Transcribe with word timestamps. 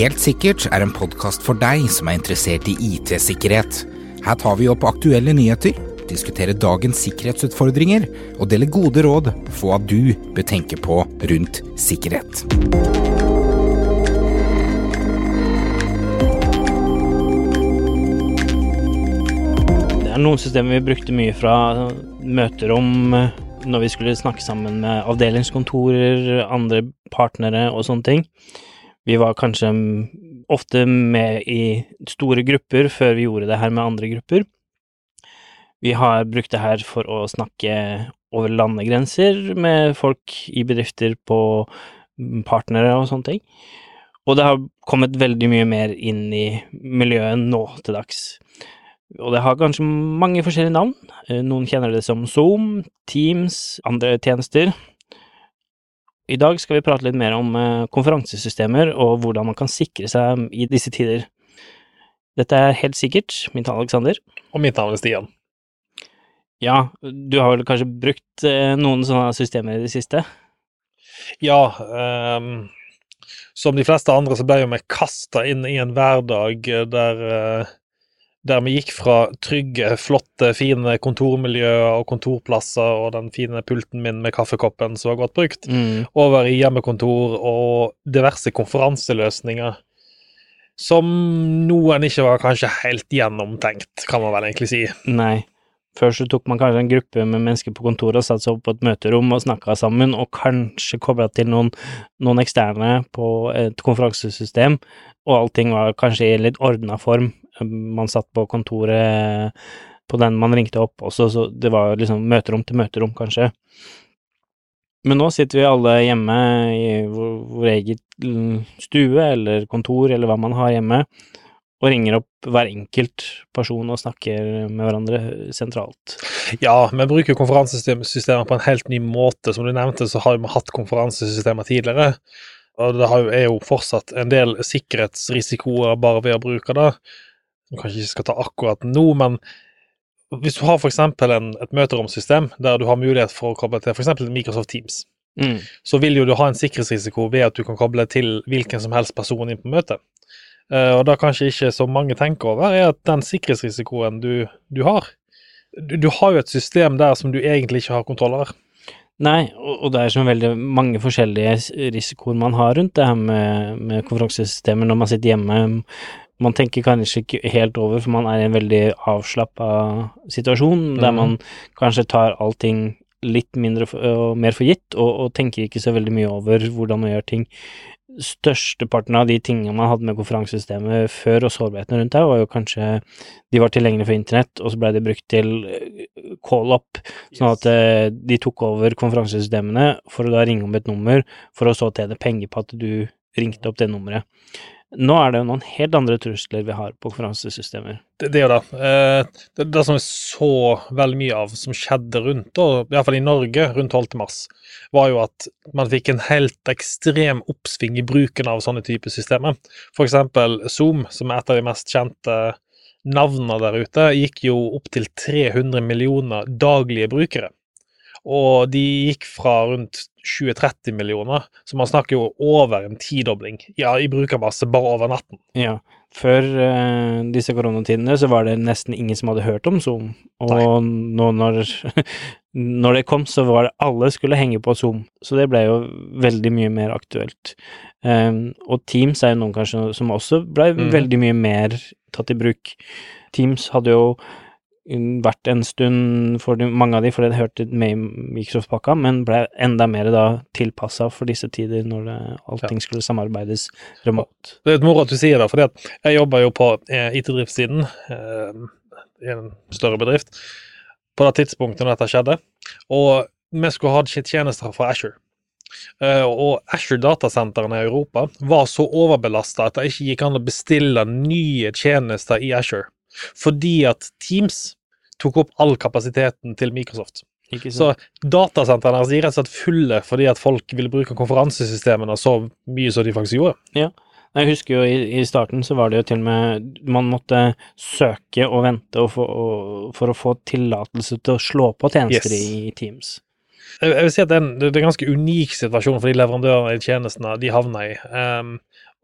Helt 0.00 0.20
sikkert 0.22 0.64
er 0.72 0.80
en 0.80 0.92
podkast 0.96 1.42
for 1.44 1.58
deg 1.60 1.82
som 1.92 2.08
er 2.08 2.16
interessert 2.16 2.68
i 2.70 2.76
IT-sikkerhet. 2.94 3.82
Her 4.24 4.36
tar 4.40 4.54
vi 4.56 4.68
opp 4.72 4.86
aktuelle 4.88 5.34
nyheter, 5.36 5.76
diskuterer 6.08 6.56
dagens 6.56 7.02
sikkerhetsutfordringer 7.04 8.06
og 8.38 8.48
deler 8.48 8.70
gode 8.72 9.04
råd 9.04 9.28
for 9.50 9.74
hva 9.74 9.78
du 9.82 10.14
bør 10.32 10.46
tenke 10.48 10.78
på 10.80 11.02
rundt 11.04 11.60
sikkerhet. 11.76 12.44
Det 20.00 20.14
er 20.14 20.24
noen 20.24 20.40
systemer 20.40 20.78
vi 20.78 20.86
brukte 20.88 21.18
mye 21.20 21.36
fra 21.36 21.54
møterom 22.24 23.20
eh, 23.20 23.38
når 23.68 23.84
vi 23.84 23.92
skulle 23.92 24.16
snakke 24.16 24.40
sammen 24.40 24.80
med 24.80 25.04
avdelingskontorer, 25.04 26.46
andre 26.48 26.86
partnere 27.12 27.68
og 27.74 27.84
sånne 27.84 28.06
ting. 28.06 28.28
Vi 29.10 29.16
var 29.18 29.34
kanskje 29.34 29.72
ofte 30.50 30.84
med 30.86 31.42
i 31.50 31.82
store 32.06 32.44
grupper 32.46 32.86
før 32.94 33.16
vi 33.18 33.24
gjorde 33.26 33.48
det 33.50 33.58
her 33.58 33.72
med 33.74 33.82
andre 33.82 34.10
grupper. 34.12 34.44
Vi 35.82 35.94
har 35.98 36.28
brukt 36.30 36.52
det 36.52 36.60
her 36.62 36.84
for 36.86 37.08
å 37.10 37.24
snakke 37.30 37.74
over 38.30 38.52
landegrenser 38.54 39.56
med 39.58 39.96
folk 39.98 40.36
i 40.52 40.62
bedrifter 40.68 41.16
på 41.26 41.40
partnere 42.46 42.92
og 43.00 43.08
sånne 43.10 43.26
ting. 43.32 43.40
Og 44.28 44.38
det 44.38 44.46
har 44.46 44.62
kommet 44.86 45.18
veldig 45.18 45.48
mye 45.50 45.66
mer 45.66 45.94
inn 45.96 46.28
i 46.30 46.60
miljøet 46.70 47.40
nå 47.40 47.64
til 47.82 47.98
dags. 47.98 48.38
Og 49.18 49.34
det 49.34 49.42
har 49.42 49.58
kanskje 49.58 49.82
mange 49.82 50.44
forskjellige 50.46 50.76
navn. 50.76 50.94
Eh, 51.26 51.40
Noen 51.42 51.66
kjenner 51.66 51.90
det 51.90 52.04
som 52.06 52.22
Zoom, 52.30 52.84
Teams, 53.10 53.80
andre 53.88 54.14
tjenester. 54.22 54.70
I 56.30 56.38
dag 56.38 56.60
skal 56.62 56.78
vi 56.78 56.84
prate 56.86 57.02
litt 57.06 57.18
mer 57.18 57.34
om 57.34 57.56
eh, 57.58 57.88
konferansesystemer 57.90 58.92
og 58.94 59.24
hvordan 59.24 59.48
man 59.50 59.56
kan 59.58 59.70
sikre 59.70 60.06
seg 60.10 60.46
i 60.54 60.68
disse 60.70 60.92
tider. 60.94 61.24
Dette 62.38 62.54
er 62.54 62.76
helt 62.78 62.98
sikkert. 62.98 63.34
Mitt 63.56 63.66
navn 63.66 63.80
er 63.80 63.82
Alexander. 63.82 64.20
Og 64.54 64.62
mitt 64.62 64.78
navn 64.78 64.94
er 64.94 65.00
Stian. 65.00 65.26
Ja, 66.62 66.90
du 67.02 67.38
har 67.40 67.54
vel 67.54 67.64
kanskje 67.66 67.88
brukt 67.88 68.44
eh, 68.46 68.76
noen 68.78 69.02
sånne 69.08 69.32
systemer 69.34 69.78
i 69.78 69.86
det 69.86 69.92
siste? 69.94 70.22
Ja, 71.42 71.62
Um, 71.80 72.68
som 73.54 73.76
de 73.76 73.84
fleste 73.84 74.14
andre 74.14 74.36
så 74.38 74.46
ble 74.48 74.60
jo 74.62 74.68
vi 74.72 74.78
kasta 74.88 75.42
inn 75.48 75.66
i 75.68 75.76
en 75.82 75.92
hverdag 75.96 76.68
der, 76.92 77.24
eh, 77.34 77.72
der 78.46 78.62
vi 78.64 78.72
gikk 78.78 78.92
fra 78.96 79.16
trygge, 79.44 79.90
flotte, 80.00 80.54
fine 80.56 80.94
kontormiljøer 81.02 81.98
og 81.98 82.06
kontorplasser 82.08 83.02
og 83.04 83.12
den 83.12 83.28
fine 83.34 83.60
pulten 83.66 84.00
min 84.00 84.22
med 84.24 84.32
kaffekoppen 84.32 84.96
som 84.96 85.10
var 85.12 85.26
godt 85.26 85.34
brukt, 85.36 85.68
Mm. 85.68 86.06
over 86.16 86.48
i 86.48 86.56
hjemmekontor 86.56 87.36
og 87.36 87.92
diverse 88.08 88.50
konferanseløsninger. 88.50 89.76
Som 90.80 91.04
noen 91.68 92.02
ikke 92.08 92.24
var 92.24 92.38
kanskje 92.40 92.70
helt 92.82 93.04
gjennomtenkt, 93.12 94.06
kan 94.08 94.22
man 94.22 94.32
vel 94.32 94.48
egentlig 94.48 94.68
si. 94.70 94.86
Nei. 95.06 95.44
Før 95.98 96.14
så 96.14 96.26
tok 96.30 96.46
man 96.48 96.60
kanskje 96.60 96.84
en 96.84 96.90
gruppe 96.90 97.24
med 97.26 97.42
mennesker 97.42 97.74
på 97.74 97.84
kontoret 97.84 98.20
og 98.20 98.26
satte 98.26 98.44
seg 98.44 98.56
opp 98.56 98.62
på 98.66 98.74
et 98.76 98.84
møterom 98.86 99.32
og 99.34 99.42
snakka 99.42 99.74
sammen, 99.78 100.14
og 100.14 100.30
kanskje 100.36 101.00
kobla 101.02 101.26
til 101.34 101.50
noen, 101.50 101.72
noen 102.22 102.42
eksterne 102.42 103.00
på 103.16 103.50
et 103.56 103.82
konferansesystem, 103.86 104.78
og 105.26 105.36
allting 105.36 105.74
var 105.74 105.96
kanskje 105.98 106.30
i 106.34 106.42
litt 106.46 106.60
ordna 106.62 106.98
form. 107.00 107.32
Man 107.60 108.08
satt 108.08 108.30
på 108.34 108.46
kontoret 108.50 109.56
på 110.10 110.18
den 110.18 110.38
man 110.38 110.54
ringte 110.56 110.82
opp 110.82 111.02
også, 111.06 111.28
så 111.30 111.48
det 111.50 111.70
var 111.74 111.98
liksom 111.98 112.22
møterom 112.30 112.64
til 112.66 112.78
møterom, 112.80 113.12
kanskje. 113.16 113.50
Men 115.08 115.20
nå 115.20 115.30
sitter 115.32 115.60
vi 115.60 115.68
alle 115.68 115.92
hjemme 116.04 116.38
i 116.76 116.88
vår, 117.08 117.36
vår 117.54 117.68
eget 117.72 118.02
mm, 118.24 118.56
stue 118.84 119.28
eller 119.32 119.64
kontor 119.70 120.12
eller 120.12 120.28
hva 120.28 120.36
man 120.40 120.56
har 120.58 120.74
hjemme, 120.74 121.04
og 121.80 121.88
ringer 121.88 122.18
opp 122.18 122.48
hver 122.52 122.68
enkelt 122.68 123.24
person 123.56 123.88
og 123.92 124.00
snakker 124.02 124.68
med 124.68 124.82
hverandre 124.84 125.20
sentralt. 125.56 126.16
Ja, 126.60 126.90
vi 126.92 127.06
bruker 127.08 127.38
konferansesystemer 127.38 128.44
på 128.48 128.58
en 128.58 128.64
helt 128.66 128.90
ny 128.92 128.98
måte. 129.00 129.54
Som 129.56 129.64
du 129.64 129.72
nevnte, 129.72 130.08
så 130.10 130.20
har 130.20 130.36
vi 130.36 130.50
hatt 130.52 130.72
konferansesystemer 130.76 131.64
tidligere. 131.68 132.14
Og 132.80 132.96
det 133.00 133.08
er 133.36 133.46
jo 133.46 133.56
fortsatt 133.64 134.12
en 134.16 134.28
del 134.32 134.58
sikkerhetsrisikoer 134.64 135.96
bare 136.00 136.22
ved 136.24 136.36
å 136.36 136.42
bruke 136.42 136.76
det. 136.76 136.90
Som 137.70 137.80
kanskje 137.80 138.02
ikke 138.04 138.12
skal 138.14 138.28
ta 138.30 138.36
akkurat 138.44 138.84
nå, 138.84 139.06
men 139.16 139.38
hvis 140.42 140.60
du 140.60 140.66
har 140.68 140.78
f.eks. 140.78 140.98
et 141.00 141.72
møteromsystem 141.74 142.50
der 142.62 142.78
du 142.78 142.86
har 142.86 143.00
mulighet 143.00 143.32
for 143.34 143.54
å 143.54 143.58
koble 143.58 143.80
til 143.82 143.96
f.eks. 143.96 144.12
Microsoft 144.28 144.70
Teams, 144.76 145.04
Mm. 145.38 145.60
så 145.86 146.00
vil 146.02 146.16
jo 146.18 146.24
du 146.26 146.32
ha 146.34 146.48
en 146.50 146.56
sikkerhetsrisiko 146.58 147.28
ved 147.30 147.44
at 147.46 147.54
du 147.54 147.62
kan 147.64 147.76
koble 147.78 148.02
til 148.10 148.40
hvilken 148.50 148.80
som 148.82 148.90
helst 148.92 149.14
person 149.14 149.48
inn 149.48 149.60
på 149.62 149.70
møtet. 149.70 150.02
Eh, 150.70 150.92
og 150.94 151.04
da 151.08 151.16
kanskje 151.18 151.50
ikke 151.50 151.72
så 151.74 151.86
mange 151.90 152.14
tenker 152.18 152.52
over, 152.54 152.70
er 152.70 152.92
at 152.92 153.00
den 153.08 153.22
sikkerhetsrisikoen 153.26 154.20
du, 154.22 154.46
du 154.70 154.84
har 154.86 155.08
du, 155.76 155.96
du 155.96 156.08
har 156.10 156.32
jo 156.34 156.38
et 156.42 156.50
system 156.50 156.96
der 156.98 157.14
som 157.14 157.32
du 157.32 157.38
egentlig 157.38 157.84
ikke 157.84 157.94
har 157.94 158.06
kontroll 158.06 158.34
over. 158.34 158.52
Nei, 159.20 159.50
og, 159.58 159.84
og 159.84 159.92
det 159.92 160.00
er 160.00 160.14
så 160.14 160.22
veldig 160.24 160.54
mange 160.56 161.00
forskjellige 161.02 161.90
risikoer 161.94 162.38
man 162.40 162.54
har 162.56 162.74
rundt 162.78 162.94
det 162.96 163.04
her 163.06 163.18
med, 163.18 163.76
med 163.90 164.06
konferansesystemer 164.08 164.88
når 164.88 164.98
man 165.02 165.10
sitter 165.10 165.34
hjemme. 165.34 165.58
Man 166.40 166.56
tenker 166.56 166.82
kanskje 166.86 167.20
ikke 167.20 167.40
helt 167.52 167.76
over, 167.76 168.00
for 168.00 168.14
man 168.14 168.26
er 168.30 168.40
i 168.40 168.46
en 168.48 168.56
veldig 168.56 168.82
avslappa 169.12 169.68
situasjon, 170.32 170.96
der 171.02 171.10
Mhm. 171.12 171.16
man 171.20 171.38
kanskje 171.78 172.06
tar 172.08 172.38
allting 172.40 172.96
litt 173.26 173.56
mindre 173.60 173.86
for, 173.88 174.00
og 174.00 174.38
mer 174.40 174.56
for 174.56 174.68
gitt, 174.68 174.96
og, 174.96 175.08
og 175.24 175.32
tenker 175.36 175.66
ikke 175.66 175.82
så 175.82 175.92
veldig 175.96 176.12
mye 176.16 176.30
over 176.30 176.64
hvordan 176.72 177.02
man 177.02 177.12
gjør 177.14 177.26
ting. 177.28 177.44
Størsteparten 178.20 179.14
av 179.14 179.28
de 179.28 179.36
tingene 179.38 179.74
man 179.76 179.90
hadde 179.92 180.08
med 180.08 180.16
konferansesystemet 180.18 181.12
før, 181.14 181.46
og 181.46 181.54
sårbarheten 181.54 182.00
rundt 182.00 182.16
det, 182.16 182.24
var 182.26 182.40
jo 182.40 182.50
kanskje 182.50 182.88
de 183.52 183.62
var 183.62 183.72
tilgjengelige 183.74 184.08
for 184.08 184.18
internett, 184.18 184.64
og 184.64 184.72
så 184.72 184.80
ble 184.82 184.92
de 184.96 185.04
brukt 185.04 185.26
til 185.30 185.52
eh, 185.68 186.34
call-up, 186.46 187.00
sånn 187.36 187.52
at 187.52 187.70
eh, 187.70 188.08
de 188.10 188.40
tok 188.42 188.66
over 188.66 188.98
konferansesystemene 188.98 189.86
for 190.10 190.26
å 190.26 190.34
da 190.34 190.44
ringe 190.48 190.66
om 190.66 190.76
et 190.78 190.90
nummer, 190.90 191.24
for 191.56 191.70
å 191.70 191.76
så 191.76 191.92
tjene 191.94 192.18
penger 192.20 192.50
på 192.50 192.64
at 192.64 192.76
du 192.80 192.92
ringte 193.38 193.70
opp 193.70 193.78
det 193.78 193.90
nummeret. 193.92 194.26
Nå 194.98 195.14
er 195.22 195.30
det 195.30 195.40
jo 195.40 195.46
noen 195.46 195.60
helt 195.62 195.94
andre 195.94 196.16
trusler 196.18 196.64
vi 196.66 196.74
har 196.74 196.94
på 196.98 197.12
konferansesystemer. 197.12 198.00
Det, 198.18 198.32
det 198.34 198.40
er 198.40 198.42
jo 198.42 198.48
det. 198.50 198.80
Eh, 198.88 199.42
det. 199.60 199.66
Det 199.70 199.84
som 199.86 199.94
vi 199.94 200.02
så 200.02 200.48
veldig 200.98 201.20
mye 201.20 201.36
av 201.44 201.52
som 201.54 201.76
skjedde 201.76 202.22
rundt, 202.24 202.58
og 202.58 202.90
iallfall 202.90 203.20
i 203.20 203.22
Norge 203.22 203.68
rundt 203.76 203.94
12. 203.94 204.16
mars, 204.18 204.40
var 204.96 205.12
jo 205.12 205.20
at 205.22 205.46
man 205.78 205.90
fikk 205.92 206.10
en 206.10 206.24
helt 206.26 206.72
ekstrem 206.72 207.44
oppsving 207.52 208.00
i 208.02 208.06
bruken 208.06 208.50
av 208.50 208.64
sånne 208.66 208.82
typer 208.86 209.14
systemer. 209.14 209.54
For 209.94 210.08
eksempel 210.08 210.58
Zoom, 210.66 211.06
som 211.14 211.30
er 211.30 211.38
et 211.38 211.54
av 211.54 211.60
de 211.60 211.66
mest 211.70 211.94
kjente 211.94 212.40
navnene 213.06 213.60
der 213.62 213.78
ute, 213.84 214.10
gikk 214.18 214.42
jo 214.50 214.58
opp 214.76 214.90
til 214.92 215.06
300 215.22 215.86
millioner 215.86 216.50
daglige 216.50 217.12
brukere. 217.14 217.54
Og 218.28 218.68
de 218.72 218.82
gikk 219.10 219.24
fra 219.28 219.62
rundt 219.70 220.04
20-30 220.26 220.92
millioner, 220.92 221.46
så 221.64 221.78
man 221.80 221.88
snakker 221.88 222.18
jo 222.18 222.26
over 222.36 222.84
en 222.84 222.98
tidobling 223.00 223.56
ja, 223.80 223.94
i 223.96 224.10
brukermasse 224.12 224.68
bare 224.68 224.94
over 224.96 225.08
natten. 225.08 225.40
Ja, 225.56 225.78
før 226.12 226.44
uh, 226.44 227.20
disse 227.32 227.54
koronatidene 227.56 228.16
så 228.20 228.28
var 228.30 228.44
det 228.48 228.58
nesten 228.60 228.96
ingen 228.96 229.16
som 229.16 229.30
hadde 229.32 229.46
hørt 229.46 229.68
om 229.70 229.78
Zoom, 229.80 230.10
og 230.42 230.52
Nei. 230.52 230.66
nå 231.16 231.30
når, 231.38 231.62
når 232.84 232.98
det 232.98 233.06
kom, 233.08 233.24
så 233.30 233.46
var 233.48 233.68
det 233.68 233.76
alle 233.86 234.10
skulle 234.12 234.38
henge 234.38 234.60
på 234.62 234.74
Zoom, 234.76 235.04
så 235.24 235.38
det 235.40 235.48
ble 235.52 235.64
jo 235.64 235.78
veldig 236.20 236.52
mye 236.58 236.74
mer 236.76 236.92
aktuelt. 236.96 237.54
Um, 238.04 238.50
og 238.68 238.84
Teams 238.90 239.24
er 239.24 239.34
jo 239.34 239.42
noen 239.42 239.56
kanskje 239.56 239.90
som 239.96 240.12
også 240.12 240.42
ble 240.48 240.72
mm. 240.76 240.86
veldig 240.92 241.22
mye 241.24 241.36
mer 241.36 241.80
tatt 242.16 242.32
i 242.32 242.36
bruk. 242.36 242.74
Teams 243.36 243.68
hadde 243.72 243.94
jo 243.94 244.04
vært 245.24 245.50
en 245.50 245.62
stund 245.66 246.40
for 246.42 246.58
de, 246.58 246.66
mange 246.66 246.98
av 246.98 247.04
de, 247.04 247.12
for 247.14 247.24
det 247.24 247.38
hørte 247.38 247.66
med 247.70 247.94
i 247.94 247.98
Microsoft-pakka, 248.38 248.96
men 248.98 249.22
ble 249.28 249.44
enda 249.60 249.86
mer 249.90 250.10
da 250.14 250.24
tilpassa 250.56 251.10
for 251.14 251.30
disse 251.30 251.48
tider 251.52 251.86
når 251.88 252.08
det, 252.08 252.18
allting 252.50 252.82
skulle 252.82 253.04
samarbeides 253.04 253.68
remote. 254.08 254.58
Det 254.64 254.72
er 254.72 254.78
litt 254.78 254.88
moro 254.88 255.04
at 255.04 255.12
du 255.12 255.18
sier 255.20 255.40
det, 255.40 255.48
for 255.52 255.62
jeg 255.62 256.16
jobber 256.16 256.44
jo 256.44 256.52
på 256.56 256.70
eh, 256.90 257.18
IT-driftssiden 257.20 257.86
eh, 257.86 258.66
i 259.20 259.32
en 259.34 259.50
større 259.74 260.00
bedrift 260.00 260.34
på 261.18 261.26
det 261.26 261.36
tidspunktet 261.40 261.84
når 261.84 261.94
dette 261.94 262.10
skjedde, 262.10 262.38
og 262.92 263.28
vi 263.50 263.70
skulle 263.74 263.96
ha 263.98 264.04
tjenester 264.06 264.72
fra 264.74 264.92
Asher. 264.94 265.16
Uh, 266.02 266.26
og 266.26 266.72
Asher 266.74 266.98
datasentrene 266.98 267.78
i 267.78 267.86
Europa 267.86 268.24
var 268.50 268.66
så 268.66 268.86
overbelasta 268.86 269.68
at 269.68 269.78
det 269.78 269.90
ikke 269.92 270.06
gikk 270.08 270.24
an 270.26 270.38
å 270.38 270.42
bestille 270.42 271.04
nye 271.06 271.70
tjenester 271.76 272.42
i 272.42 272.50
Asher, 272.56 272.88
fordi 273.38 273.84
at 273.90 274.10
Teams 274.22 274.72
tok 275.20 275.42
opp 275.44 275.50
all 275.60 275.76
kapasiteten 275.80 276.56
til 276.58 276.72
Microsoft. 276.76 277.24
Så 277.74 277.88
datasentrene 278.22 279.00
deres 279.00 279.10
er 279.10 279.24
rett 279.24 279.34
og 279.34 279.40
slett 279.40 279.50
fulle 279.50 279.96
fordi 280.06 280.28
at 280.30 280.38
folk 280.38 280.70
ville 280.78 280.92
bruke 280.92 281.16
konferansesystemene 281.18 282.14
så 282.20 282.36
mye 282.70 282.92
som 282.94 283.06
de 283.06 283.14
faktisk 283.16 283.40
gjorde. 283.40 283.56
Jeg 284.38 284.46
husker 284.46 284.76
jo 284.76 284.82
i, 284.86 284.98
i 285.18 285.24
starten 285.26 285.64
så 285.66 285.74
var 285.74 285.90
det 285.90 285.98
jo 285.98 286.04
til 286.12 286.20
og 286.20 286.26
med 286.28 286.68
Man 286.86 287.08
måtte 287.10 287.40
søke 287.74 288.46
og 288.46 288.62
vente 288.68 289.02
og 289.02 289.10
få, 289.16 289.24
og, 289.26 289.88
for 289.98 290.12
å 290.12 290.14
få 290.14 290.36
tillatelse 290.46 291.18
til 291.18 291.34
å 291.34 291.42
slå 291.42 291.72
på 291.74 291.90
tjenester 291.90 292.30
Yes. 292.36 292.46
i 292.46 292.70
Teams. 292.78 293.10
Jeg 293.80 293.90
jeg 293.94 294.06
vil 294.06 294.12
si 294.14 294.22
at 294.22 294.30
det 294.30 294.36
er 294.38 294.44
en, 294.44 294.52
det 294.60 294.70
er 294.70 294.78
en 294.84 294.88
ganske 294.90 295.10
unik 295.10 295.52
situasjon 295.56 295.98
for 295.98 296.10
de 296.10 296.18
leverandørene 296.18 296.76
i 296.78 296.82
tjenestene 296.82 297.34
de 297.42 297.50
havna 297.54 297.84
i. 297.86 297.92
Ehm, 298.14 298.54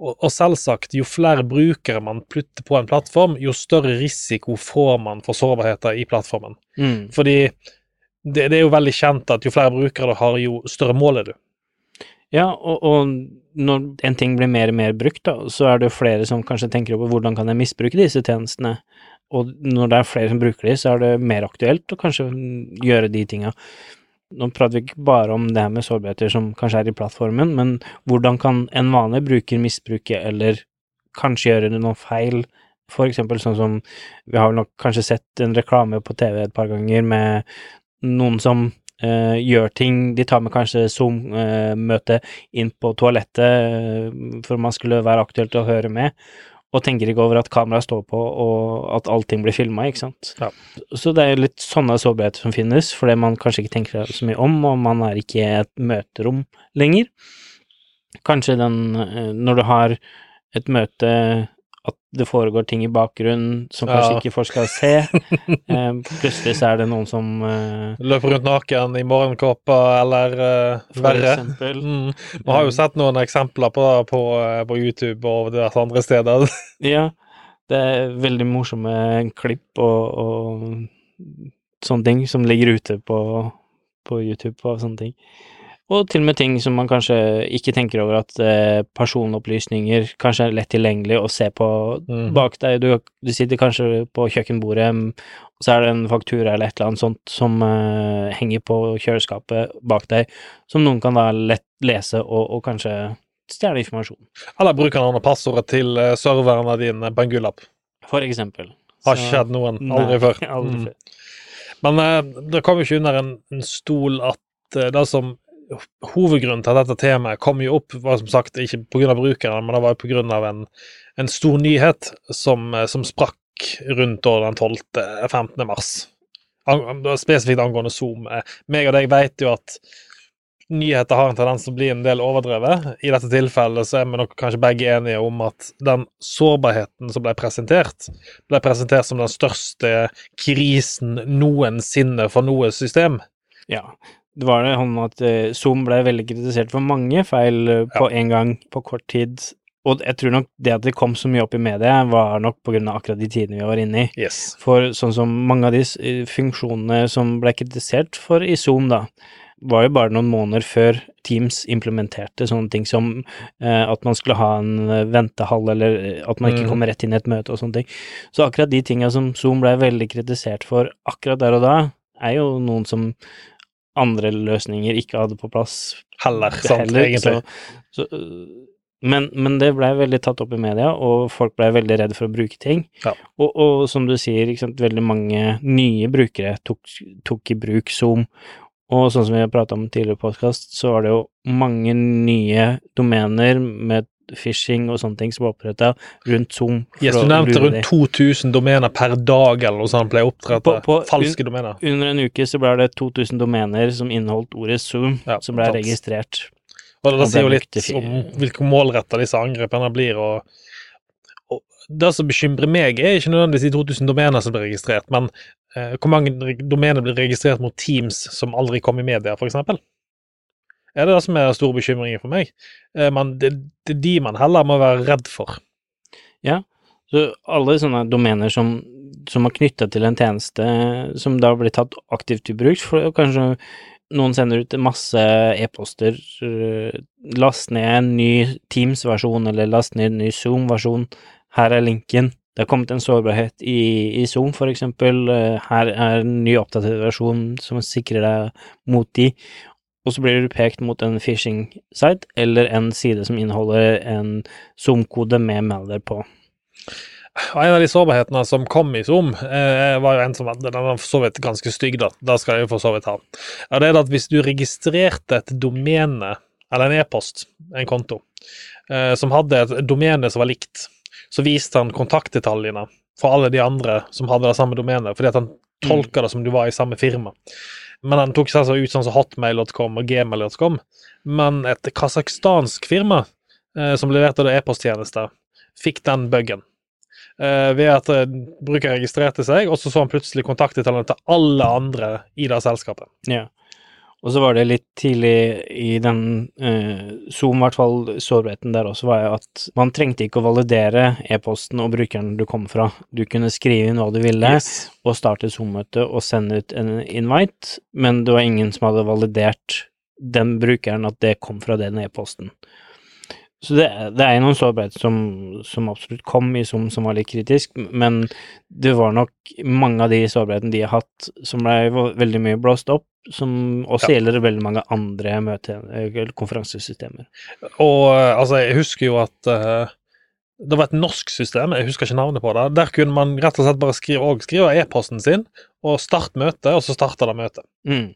og, 0.03 0.13
og 0.15 0.33
selvsagt, 0.33 0.95
jo 0.97 1.07
flere 1.09 1.45
brukere 1.47 2.03
man 2.05 2.21
plutter 2.29 2.65
på 2.67 2.77
en 2.79 2.89
plattform, 2.89 3.39
jo 3.41 3.55
større 3.57 3.97
risiko 4.01 4.59
får 4.61 5.01
man 5.05 5.23
for 5.25 5.37
sårbarheter 5.37 5.97
i 5.97 6.05
plattformen. 6.09 6.59
Mm. 6.79 7.09
Fordi 7.17 7.39
det, 7.47 8.49
det 8.51 8.59
er 8.59 8.65
jo 8.65 8.75
veldig 8.75 8.95
kjent 8.95 9.33
at 9.33 9.47
jo 9.47 9.55
flere 9.55 9.73
brukere 9.75 10.13
du 10.13 10.21
har, 10.21 10.39
jo 10.43 10.61
større 10.71 10.97
mål 10.97 11.23
er 11.23 11.31
du. 11.31 11.35
Ja, 12.35 12.51
og, 12.51 12.83
og 12.83 13.13
når 13.57 13.85
en 14.05 14.17
ting 14.19 14.35
blir 14.37 14.51
mer 14.51 14.73
og 14.73 14.77
mer 14.77 14.97
brukt, 14.99 15.23
da, 15.25 15.39
så 15.53 15.71
er 15.71 15.81
det 15.81 15.89
jo 15.89 15.97
flere 15.97 16.27
som 16.29 16.43
kanskje 16.45 16.69
tenker 16.73 16.97
over 16.97 17.13
hvordan 17.13 17.37
kan 17.39 17.49
jeg 17.49 17.61
misbruke 17.61 17.99
disse 17.99 18.21
tjenestene. 18.27 18.77
Og 19.35 19.55
når 19.65 19.91
det 19.91 19.99
er 19.99 20.09
flere 20.11 20.31
som 20.31 20.41
bruker 20.43 20.69
de, 20.69 20.75
så 20.79 20.93
er 20.93 21.03
det 21.03 21.13
mer 21.23 21.47
aktuelt 21.47 21.95
å 21.95 21.99
kanskje 21.99 22.29
gjøre 22.85 23.11
de 23.15 23.25
tinga. 23.27 23.55
Nå 24.35 24.49
prater 24.51 24.81
vi 24.81 24.89
ikke 24.89 25.05
bare 25.07 25.35
om 25.37 25.47
det 25.55 25.63
her 25.63 25.71
med 25.71 25.87
sårbarheter 25.87 26.31
som 26.33 26.49
kanskje 26.59 26.81
er 26.83 26.89
i 26.91 26.95
plattformen, 26.99 27.53
men 27.55 27.77
hvordan 28.11 28.41
kan 28.43 28.65
en 28.75 28.89
vanlig 28.95 29.23
bruker 29.29 29.61
misbruke 29.63 30.19
eller 30.19 30.59
kanskje 31.17 31.53
gjøre 31.53 31.71
noe 31.77 31.95
feil? 31.99 32.43
For 32.91 33.07
eksempel 33.07 33.39
sånn 33.43 33.59
som 33.59 33.79
vi 34.27 34.39
har 34.39 34.53
nok 34.55 34.73
kanskje 34.83 35.05
sett 35.07 35.43
en 35.43 35.55
reklame 35.55 36.01
på 36.03 36.15
TV 36.19 36.43
et 36.45 36.55
par 36.55 36.71
ganger 36.71 37.07
med 37.07 37.57
noen 38.07 38.43
som 38.43 38.69
Uh, 39.05 39.37
gjør 39.37 39.67
ting 39.77 39.97
De 40.17 40.25
tar 40.25 40.41
med 40.41 40.55
kanskje 40.55 40.87
Zoom-møte 40.89 42.15
inn 42.57 42.71
på 42.81 42.95
toalettet 42.97 43.67
uh, 43.69 44.39
for 44.47 44.57
man 44.57 44.73
skulle 44.73 45.03
være 45.05 45.27
aktuelt 45.27 45.59
å 45.61 45.67
høre 45.69 45.91
med, 45.93 46.15
og 46.77 46.85
tenker 46.85 47.09
ikke 47.09 47.25
over 47.25 47.41
at 47.41 47.49
kameraet 47.53 47.87
står 47.87 48.03
på 48.11 48.21
og 48.21 48.91
at 48.99 49.09
allting 49.11 49.45
blir 49.45 49.57
filma, 49.57 49.87
ikke 49.89 50.05
sant. 50.05 50.35
Ja. 50.41 50.51
Så 50.93 51.15
det 51.17 51.25
er 51.25 51.41
litt 51.41 51.63
sånne 51.63 51.97
sårbarheter 52.01 52.45
som 52.45 52.55
finnes, 52.55 52.93
fordi 52.97 53.17
man 53.23 53.39
kanskje 53.41 53.65
ikke 53.65 53.77
tenker 53.79 54.13
så 54.13 54.29
mye 54.29 54.39
om, 54.43 54.59
og 54.69 54.79
man 54.85 55.03
er 55.09 55.21
ikke 55.21 55.41
i 55.41 55.49
et 55.63 55.73
møterom 55.81 56.45
lenger. 56.79 57.09
Kanskje 58.27 58.59
den 58.61 58.97
eh, 58.97 59.33
Når 59.35 59.59
du 59.59 59.63
har 59.69 59.97
et 60.57 60.71
møte 60.73 61.11
det 62.19 62.27
foregår 62.29 62.67
ting 62.69 62.83
i 62.85 62.89
bakgrunnen 62.93 63.67
som 63.75 63.89
kanskje 63.89 64.13
Ja. 64.13 64.19
ikke 64.21 64.33
folk 64.35 64.49
skal 64.51 64.67
se. 64.71 64.93
Eh, 65.77 65.93
plutselig 66.21 66.55
så 66.57 66.69
er 66.73 66.77
det 66.81 66.87
noen 66.89 67.07
som 67.11 67.43
eh, 67.45 67.97
Løper 68.01 68.33
rundt 68.37 68.47
naken 68.47 68.97
i 68.97 69.03
morgenkåpa 69.07 69.77
eller 70.01 70.33
eh, 70.33 71.01
verre. 71.03 71.37
man 71.37 71.83
Mm. 71.83 72.13
Vi 72.45 72.51
har 72.51 72.65
jo 72.65 72.71
sett 72.75 72.97
noen 72.97 73.19
eksempler 73.21 73.73
på 73.75 73.83
det 73.87 74.07
på, 74.11 74.21
eh, 74.41 74.63
på 74.65 74.79
YouTube 74.79 75.27
og 75.29 75.53
diverse 75.53 75.81
andre 75.81 76.03
steder. 76.03 76.47
Ja, 76.95 77.11
det 77.69 77.77
er 77.83 78.15
veldig 78.23 78.47
morsomme 78.47 78.95
klipp 79.35 79.79
og, 79.83 80.19
og 80.23 81.37
sånne 81.85 82.05
ting 82.05 82.25
som 82.31 82.45
ligger 82.47 82.77
ute 82.77 82.99
på, 83.03 83.19
på 84.07 84.23
YouTube 84.23 84.61
og 84.65 84.81
sånne 84.83 84.99
ting. 85.01 85.15
Og 85.87 86.09
til 86.11 86.25
og 86.25 86.27
med 86.27 86.35
ting 86.35 86.57
som 86.59 86.75
man 86.75 86.89
kanskje 86.91 87.17
ikke 87.55 87.71
tenker 87.77 88.01
over 88.03 88.17
at 88.25 88.39
eh, 88.43 88.81
personopplysninger 88.99 90.09
kanskje 90.23 90.49
er 90.49 90.57
lett 90.57 90.71
tilgjengelig 90.75 91.21
å 91.21 91.29
se 91.31 91.47
på 91.55 91.69
mm. 92.09 92.33
bak 92.35 92.57
deg. 92.63 92.81
Du, 92.83 92.89
du 93.23 93.31
sitter 93.35 93.61
kanskje 93.61 94.01
på 94.11 94.27
kjøkkenbordet, 94.35 94.89
mm, 94.97 95.13
og 95.57 95.63
så 95.67 95.77
er 95.77 95.85
det 95.87 95.93
en 95.93 96.03
faktura 96.11 96.57
eller 96.57 96.73
et 96.73 96.81
eller 96.81 96.91
annet 96.91 97.03
sånt 97.05 97.23
som 97.31 97.63
eh, 97.63 98.35
henger 98.41 98.65
på 98.67 98.81
kjøleskapet 99.05 99.77
bak 99.87 100.09
deg, 100.11 100.33
som 100.67 100.83
noen 100.83 100.99
kan 101.05 101.15
da 101.19 101.29
lett 101.31 101.65
lese 101.87 102.19
og, 102.25 102.43
og 102.57 102.65
kanskje 102.67 102.97
stjele 103.53 103.79
informasjon, 103.85 104.19
Eller 104.59 104.75
bruker 104.75 105.05
han 105.07 105.23
passordet 105.23 105.69
til 105.71 105.95
eh, 106.03 106.17
serverne 106.19 106.75
dine 106.83 107.13
på 107.15 107.23
en 107.29 107.31
gullapp. 107.37 107.63
for 108.11 108.27
eksempel. 108.27 108.73
Har 109.07 109.15
ikke 109.15 109.31
skjedd 109.37 109.55
noen. 109.55 109.79
Nei, 109.87 110.03
Aldri 110.03 110.19
før. 110.19 110.41
Aldri 110.51 110.81
Mm. 110.81 110.85
før. 110.89 110.95
Men 111.87 111.99
eh, 112.03 112.21
det 112.51 112.63
kommer 112.67 112.83
jo 112.83 112.89
ikke 112.91 112.99
under 113.05 113.19
en, 113.23 113.35
en 113.55 113.63
stol 113.63 114.19
at 114.25 114.79
eh, 114.81 114.91
det 114.91 115.07
som 115.07 115.37
Hovedgrunnen 116.13 116.63
til 116.63 116.73
at 116.73 116.87
dette 116.87 116.99
temaet 117.01 117.43
kom 117.43 117.63
jo 117.65 117.81
opp, 117.81 117.95
var 118.03 118.21
som 118.21 118.31
sagt 118.31 118.59
ikke 118.63 118.85
pga. 118.93 119.15
brukeren, 119.19 119.67
men 119.67 119.75
det 119.75 119.83
var 119.83 119.99
pga. 119.99 120.25
En, 120.51 120.67
en 121.19 121.31
stor 121.31 121.59
nyhet 121.63 122.13
som, 122.31 122.73
eh, 122.75 122.87
som 122.87 123.05
sprakk 123.05 123.71
rundt 123.89 124.23
den 124.23 124.59
12.-15. 124.59 125.65
mars. 125.67 125.95
An, 126.67 127.05
spesifikt 127.19 127.63
angående 127.63 127.91
Zoom. 127.91 128.27
Eh, 128.27 128.43
meg 128.69 128.91
og 128.91 128.97
deg 128.97 129.11
vet 129.11 129.43
jo 129.43 129.55
at 129.55 129.79
nyheter 130.69 131.15
har 131.15 131.31
en 131.31 131.39
tendens 131.39 131.65
til 131.65 131.73
å 131.75 131.77
bli 131.79 131.89
en 131.93 132.03
del 132.03 132.23
overdrevet. 132.23 132.89
I 133.07 133.13
dette 133.15 133.31
tilfellet 133.31 133.87
så 133.87 134.01
er 134.01 134.09
vi 134.11 134.21
nok 134.21 134.35
kanskje 134.39 134.63
begge 134.63 134.91
enige 134.97 135.23
om 135.23 135.43
at 135.47 135.71
den 135.85 136.07
sårbarheten 136.23 137.13
som 137.15 137.25
ble 137.27 137.35
presentert, 137.39 138.09
ble 138.51 138.61
presentert 138.65 139.07
som 139.07 139.23
den 139.23 139.31
største 139.31 139.93
krisen 140.43 141.21
noensinne 141.39 142.29
for 142.33 142.47
noe 142.47 142.73
system. 142.75 143.21
Ja. 143.71 143.85
Det 144.37 144.47
var 144.49 144.65
det 144.67 144.75
sånn 144.77 144.97
at 145.05 145.23
eh, 145.25 145.53
Zoom 145.57 145.85
ble 145.87 146.03
veldig 146.05 146.27
kritisert 146.29 146.71
for 146.75 146.85
mange 146.85 147.23
feil 147.25 147.87
på 147.89 148.03
på 148.03 148.11
en 148.13 148.29
gang, 148.29 148.59
på 148.71 148.83
kort 148.85 149.07
tid. 149.09 149.41
Og 149.87 150.01
jeg 150.03 150.17
tror 150.19 150.33
nok 150.35 150.47
det 150.59 150.73
at 150.75 150.83
det 150.83 150.97
kom 150.99 151.15
så 151.15 151.29
mye 151.31 151.45
opp 151.47 151.55
i 151.55 151.63
media, 151.63 152.01
var 152.11 152.41
nok 152.43 152.57
på 152.67 152.73
grunn 152.75 152.89
av 152.91 152.99
akkurat 152.99 153.21
de 153.21 153.29
tidene 153.31 153.61
vi 153.61 153.69
var 153.69 153.79
inne 153.79 154.01
i. 154.03 154.07
Yes. 154.19 154.57
For 154.59 154.91
sånn 154.99 155.15
som 155.15 155.33
mange 155.47 155.69
av 155.71 155.73
de 155.77 155.85
eh, 156.03 156.25
funksjonene 156.27 157.05
som 157.09 157.37
ble 157.41 157.53
kritisert 157.55 158.19
for 158.19 158.43
i 158.43 158.57
Zoom, 158.59 158.89
da, 158.91 159.05
var 159.63 159.87
jo 159.87 159.93
bare 159.97 160.13
noen 160.13 160.27
måneder 160.29 160.67
før 160.67 160.99
Teams 161.25 161.63
implementerte 161.73 162.45
sånne 162.51 162.69
ting 162.71 162.85
som 162.87 163.07
eh, 163.63 163.85
at 163.89 164.05
man 164.05 164.15
skulle 164.19 164.37
ha 164.37 164.59
en 164.59 164.91
eh, 164.91 165.07
ventehall, 165.15 165.71
eller 165.73 165.97
eh, 166.03 166.23
at 166.29 166.43
man 166.43 166.53
ikke 166.53 166.67
Mm. 166.67 166.71
kommer 166.75 166.91
rett 166.91 167.03
inn 167.07 167.15
i 167.15 167.17
et 167.23 167.31
møte 167.31 167.55
og 167.55 167.63
sånne 167.63 167.79
ting. 167.81 167.89
Så 168.35 168.45
akkurat 168.45 168.71
de 168.75 168.83
tinga 168.83 169.09
som 169.11 169.33
Zoom 169.39 169.63
ble 169.65 169.77
veldig 169.81 170.11
kritisert 170.13 170.67
for 170.67 170.91
akkurat 171.07 171.39
der 171.41 171.57
og 171.57 171.63
da, 171.65 171.77
er 172.21 172.37
jo 172.41 172.57
noen 172.59 172.85
som 172.89 173.13
andre 173.99 174.33
løsninger 174.35 174.99
ikke 175.01 175.21
hadde 175.23 175.39
på 175.41 175.51
plass 175.53 175.97
Heller, 176.25 176.55
sant, 176.65 176.95
heller. 176.95 177.19
Så, 177.21 177.41
så, 177.93 178.07
øh, 178.17 178.67
men, 179.05 179.29
men 179.37 179.59
det 179.61 179.75
blei 179.77 179.91
veldig 179.99 180.21
tatt 180.25 180.41
opp 180.41 180.55
i 180.57 180.61
media, 180.61 180.89
og 180.93 181.29
folk 181.33 181.53
blei 181.59 181.69
veldig 181.77 181.99
redde 182.01 182.17
for 182.17 182.29
å 182.29 182.33
bruke 182.33 182.57
ting. 182.63 182.87
Ja. 183.05 183.13
Og, 183.37 183.51
og 183.53 183.85
som 183.93 184.07
du 184.09 184.17
sier, 184.21 184.49
sant, 184.59 184.81
veldig 184.81 185.05
mange 185.05 185.43
nye 185.63 186.09
brukere 186.13 186.57
tok, 186.65 186.81
tok 187.27 187.53
i 187.53 187.59
bruk 187.61 187.93
Zoom. 187.93 188.25
Og 188.95 189.09
sånn 189.13 189.27
som 189.27 189.35
vi 189.37 189.43
har 189.43 189.53
prata 189.53 189.77
om 189.77 189.89
tidligere 189.91 190.17
i 190.17 190.23
podkast, 190.25 190.71
så 190.79 190.95
var 190.95 191.05
det 191.05 191.13
jo 191.13 191.23
mange 191.51 191.95
nye 191.99 192.69
domener 192.97 193.61
med 193.61 194.09
phishing 194.35 194.89
og 194.91 194.99
sånne 194.99 195.17
ting 195.21 195.33
som 195.33 195.45
var 195.47 195.53
oppretta 195.55 195.93
rundt 196.27 196.53
Zoom. 196.57 196.81
Yes, 197.01 197.15
du 197.15 197.29
nevnte 197.31 197.61
rundt 197.63 197.85
2000 197.87 198.53
domener 198.55 198.91
per 198.91 199.15
dag 199.17 199.63
eller 199.63 199.79
noe 199.85 199.93
sånt 199.93 200.11
ble 200.11 200.25
opprettet. 200.27 200.89
Falske 201.11 201.45
un, 201.45 201.51
domener. 201.53 201.79
Under 201.83 202.11
en 202.11 202.25
uke 202.27 202.47
så 202.49 202.59
ble 202.63 202.75
det 202.83 202.91
2000 202.99 203.39
domener 203.39 203.91
som 203.95 204.11
inneholdt 204.11 204.55
ordet 204.59 204.81
Zoom, 204.83 205.21
Ja, 205.27 205.39
som 205.41 205.57
ble 205.59 205.69
sant. 205.71 205.79
registrert. 205.79 206.45
Og 207.05 207.13
det 207.13 207.21
det 207.23 207.29
sier 207.31 207.45
jo 207.47 207.53
litt 207.53 207.77
om 207.95 208.07
hvilke 208.41 208.67
målretta 208.67 209.19
disse 209.21 209.39
angrepene 209.39 209.93
blir. 209.95 210.17
og, 210.19 210.43
og 211.55 211.63
Det 211.89 212.15
som 212.17 212.27
bekymrer 212.27 212.67
meg, 212.67 212.99
er 212.99 213.21
ikke 213.21 213.31
nødvendigvis 213.31 213.69
de 213.69 213.71
2000 213.77 214.09
domener 214.11 214.43
som 214.43 214.53
blir 214.57 214.67
registrert, 214.67 215.07
men 215.15 215.29
eh, 215.77 215.95
hvor 216.01 216.11
mange 216.11 216.33
domener 216.67 217.05
blir 217.05 217.15
registrert 217.15 217.63
mot 217.63 217.77
Teams 217.79 218.25
som 218.35 218.57
aldri 218.59 218.81
kom 218.83 218.99
i 218.99 219.07
media, 219.07 219.37
f.eks. 219.39 219.55
Er 220.97 221.07
det 221.07 221.15
det 221.15 221.25
som 221.27 221.37
er 221.37 221.53
store 221.57 221.77
bekymringer 221.77 222.23
for 222.23 222.33
meg? 222.33 222.53
Eh, 222.97 223.11
men 223.13 223.37
det, 223.41 223.53
det 223.87 223.99
er 223.99 224.03
de 224.07 224.15
man 224.25 224.39
heller 224.41 224.67
må 224.67 224.79
være 224.81 225.05
redd 225.09 225.29
for. 225.31 225.59
Ja, 226.47 226.63
Så 227.13 227.29
alle 227.47 227.77
sånne 227.79 228.07
domener 228.11 228.51
som, 228.51 228.81
som 229.31 229.47
er 229.47 229.55
knytta 229.55 229.87
til 229.93 230.07
en 230.09 230.17
tjeneste, 230.19 230.65
som 231.21 231.37
da 231.43 231.53
blir 231.55 231.75
tatt 231.75 231.95
aktivt 232.15 232.51
i 232.51 232.57
bruk, 232.59 232.81
for 232.83 233.13
kanskje 233.15 233.53
noen 234.17 234.35
sender 234.35 234.63
ut 234.63 234.75
masse 234.79 235.21
e-poster, 235.59 236.19
øh, 236.47 236.97
last 237.39 237.73
ned 237.75 237.87
en 237.91 238.11
ny 238.19 238.33
Teams-versjon, 238.73 239.47
eller 239.51 239.71
last 239.71 239.95
ned 239.99 240.13
en 240.13 240.21
ny 240.25 240.33
Zoom-versjon, 240.35 241.07
her 241.59 241.75
er 241.75 241.85
linken. 241.85 242.33
Det 242.57 242.65
har 242.65 242.71
kommet 242.71 242.91
en 242.95 243.03
sårbarhet 243.03 243.61
i, 243.61 244.23
i 244.23 244.27
Zoom, 244.31 244.53
for 244.57 244.71
eksempel, 244.73 245.27
øh, 245.29 245.57
her 245.69 245.91
er 245.93 246.23
en 246.23 246.39
ny 246.47 246.57
oppdatert 246.61 247.03
versjon 247.03 247.49
som 247.63 247.83
sikrer 247.85 248.25
deg 248.25 248.69
mot 248.91 249.11
de, 249.19 249.33
og 250.07 250.15
så 250.15 250.23
blir 250.23 250.45
du 250.45 250.53
pekt 250.53 250.81
mot 250.85 251.03
en 251.03 251.19
phishing-site, 251.19 252.29
eller 252.39 252.71
en 252.71 252.93
side 252.95 253.27
som 253.27 253.39
inneholder 253.41 253.99
en 254.07 254.31
Zoom-kode 254.79 255.41
med 255.43 255.67
melder 255.67 255.99
på. 255.99 256.21
En 257.53 257.75
av 257.75 257.83
de 257.83 257.89
sårbarhetene 257.91 258.45
som 258.49 258.65
kom 258.71 258.95
i 258.97 259.03
Zoom, 259.05 259.35
eh, 259.35 259.99
var 260.01 260.17
jo 260.17 260.25
en 260.25 260.35
som 260.35 260.49
den 260.49 260.73
var 260.73 260.97
for 260.97 261.05
så 261.07 261.21
vidt 261.25 261.43
ganske 261.45 261.73
stygg, 261.73 261.99
da. 262.01 262.09
Da 262.25 262.39
skal 262.41 262.57
jeg 262.57 262.65
jo 262.65 262.73
for 262.77 262.85
så 262.85 262.95
vidt 262.95 263.09
ha. 263.11 263.19
Ja, 263.71 263.81
det 263.83 263.91
er 263.91 263.99
at 264.01 264.13
hvis 264.13 264.31
du 264.33 264.39
registrerte 264.41 265.43
et 265.43 265.53
domene, 265.61 266.37
eller 266.73 266.87
en 266.87 267.01
e-post, 267.03 267.45
en 267.75 267.87
konto, 267.87 268.23
eh, 268.89 269.15
som 269.15 269.35
hadde 269.35 269.67
et 269.67 269.75
domene 269.85 270.31
som 270.31 270.41
var 270.41 270.49
likt, 270.49 270.87
så 271.29 271.45
viste 271.45 271.77
han 271.77 271.93
kontaktdetaljene 271.93 272.87
for 273.21 273.35
alle 273.35 273.51
de 273.53 273.61
andre 273.61 274.05
som 274.15 274.31
hadde 274.31 274.49
det 274.49 274.57
samme 274.57 274.79
domenet, 274.79 275.17
fordi 275.17 275.33
at 275.33 275.41
han 275.41 275.51
tolka 275.85 276.23
det 276.23 276.31
som 276.33 276.45
du 276.45 276.51
var 276.51 276.71
i 276.71 276.75
samme 276.75 276.97
firma. 276.97 277.35
Men 278.07 278.23
den 278.23 278.37
tok 278.37 278.53
seg 278.53 278.63
altså 278.63 278.77
ut 278.79 278.93
sånn 278.93 279.05
som 279.07 279.17
hotmail.com 279.17 279.99
og 280.01 280.07
gmail.com. 280.09 280.79
Men 281.27 281.65
et 281.67 281.91
kasakhstansk 281.97 282.87
firma 282.87 283.25
eh, 283.77 283.95
som 283.99 284.13
leverte 284.15 284.47
det 284.47 284.55
e-posttjenester, 284.61 285.33
fikk 285.83 286.05
den 286.07 286.29
buggen. 286.33 286.63
Eh, 287.43 287.73
ved 287.77 287.91
at 287.93 288.09
eh, 288.13 288.25
bruker 288.65 288.95
registrerte 288.95 289.45
seg, 289.45 289.69
og 289.69 289.81
så 289.81 289.93
så 289.93 290.05
han 290.05 290.13
plutselig 290.13 290.47
kontaktdetaljene 290.47 291.09
til 291.11 291.19
alle 291.35 291.67
andre 291.81 292.11
i 292.39 292.49
det 292.53 292.63
selskapet. 292.65 293.11
Ja. 293.29 293.47
Og 294.25 294.33
så 294.33 294.41
var 294.41 294.57
det 294.57 294.65
litt 294.67 294.85
tidlig 294.99 295.35
i 295.71 295.99
den 296.03 296.21
eh, 296.59 297.11
Zoom, 297.31 297.61
i 297.61 297.67
hvert 297.67 297.77
fall 297.77 297.97
sårbarheten 298.23 298.73
der 298.75 298.89
også, 298.89 299.07
var 299.11 299.27
at 299.37 299.67
man 299.79 299.93
trengte 299.95 300.25
ikke 300.27 300.41
å 300.41 300.47
validere 300.49 301.11
e-posten 301.31 301.83
og 301.85 301.93
brukeren 301.95 302.33
du 302.39 302.47
kom 302.49 302.65
fra. 302.71 302.89
Du 303.15 303.27
kunne 303.29 303.53
skrive 303.53 303.93
inn 303.93 304.01
hva 304.01 304.09
du 304.15 304.19
ville, 304.25 304.55
Yes. 304.57 304.89
og 305.07 305.19
starte 305.19 305.51
Zoom-møtet 305.53 306.03
og 306.07 306.25
sende 306.25 306.63
ut 306.63 306.75
en 306.75 306.97
invite, 307.05 307.77
men 307.93 308.25
det 308.27 308.35
var 308.35 308.47
ingen 308.49 308.73
som 308.75 308.89
hadde 308.89 309.07
validert 309.07 309.83
den 310.17 310.57
brukeren 310.63 311.05
at 311.07 311.21
det 311.21 311.37
kom 311.45 311.61
fra 311.61 311.77
den 311.77 312.01
e-posten. 312.01 312.51
Så 313.63 313.75
det, 313.77 313.87
det 314.17 314.25
er 314.25 314.41
noen 314.41 314.57
sårbarheter 314.57 315.01
som, 315.01 315.17
som 315.65 315.89
absolutt 315.93 316.25
kom 316.29 316.51
i 316.57 316.65
Zoom 316.69 316.89
som 316.93 317.07
var 317.09 317.17
litt 317.17 317.31
kritisk, 317.31 317.73
men 317.77 318.25
det 318.69 318.93
var 318.99 319.15
nok 319.17 319.55
mange 319.65 320.05
av 320.05 320.13
de 320.13 320.25
sårbarhetene 320.29 320.73
de 320.75 320.83
har 320.85 320.99
hatt 320.99 321.29
som 321.47 321.65
ble 321.65 322.13
veldig 322.17 322.43
mye 322.49 322.61
blåst 322.61 322.93
opp, 322.93 323.07
som 323.35 323.85
også 323.87 324.11
Ja. 324.11 324.17
gjelder 324.17 324.41
veldig 324.41 324.63
mange 324.63 324.83
andre 324.93 325.39
møte- 325.43 325.79
eller 325.91 326.33
konferansesystemer. 326.39 327.27
Og 327.83 328.03
eh, 328.15 328.33
altså, 328.39 328.61
jeg 328.63 328.77
husker 328.79 329.07
jo 329.07 329.17
at 329.23 329.51
uh, 329.51 329.89
det 330.59 330.79
var 330.79 330.89
et 330.89 330.97
norsk 330.97 331.29
system, 331.31 331.75
jeg 331.77 331.89
husker 331.89 332.07
ikke 332.07 332.17
navnet 332.17 332.43
på 332.43 332.53
det. 332.57 332.75
Der 332.79 332.93
kunne 332.95 333.13
man 333.13 333.37
rett 333.43 333.59
og 333.59 333.67
slett 333.67 333.81
bare 333.83 333.97
skrive, 333.97 334.31
skrive 334.41 334.71
e-posten 334.81 335.21
sin, 335.21 335.47
og 335.85 336.01
starte 336.01 336.39
møtet, 336.41 336.73
og 336.73 336.83
så 336.85 336.95
starta 336.97 337.29
det 337.29 337.37
møtet. 337.37 337.67
Mm. 337.85 338.15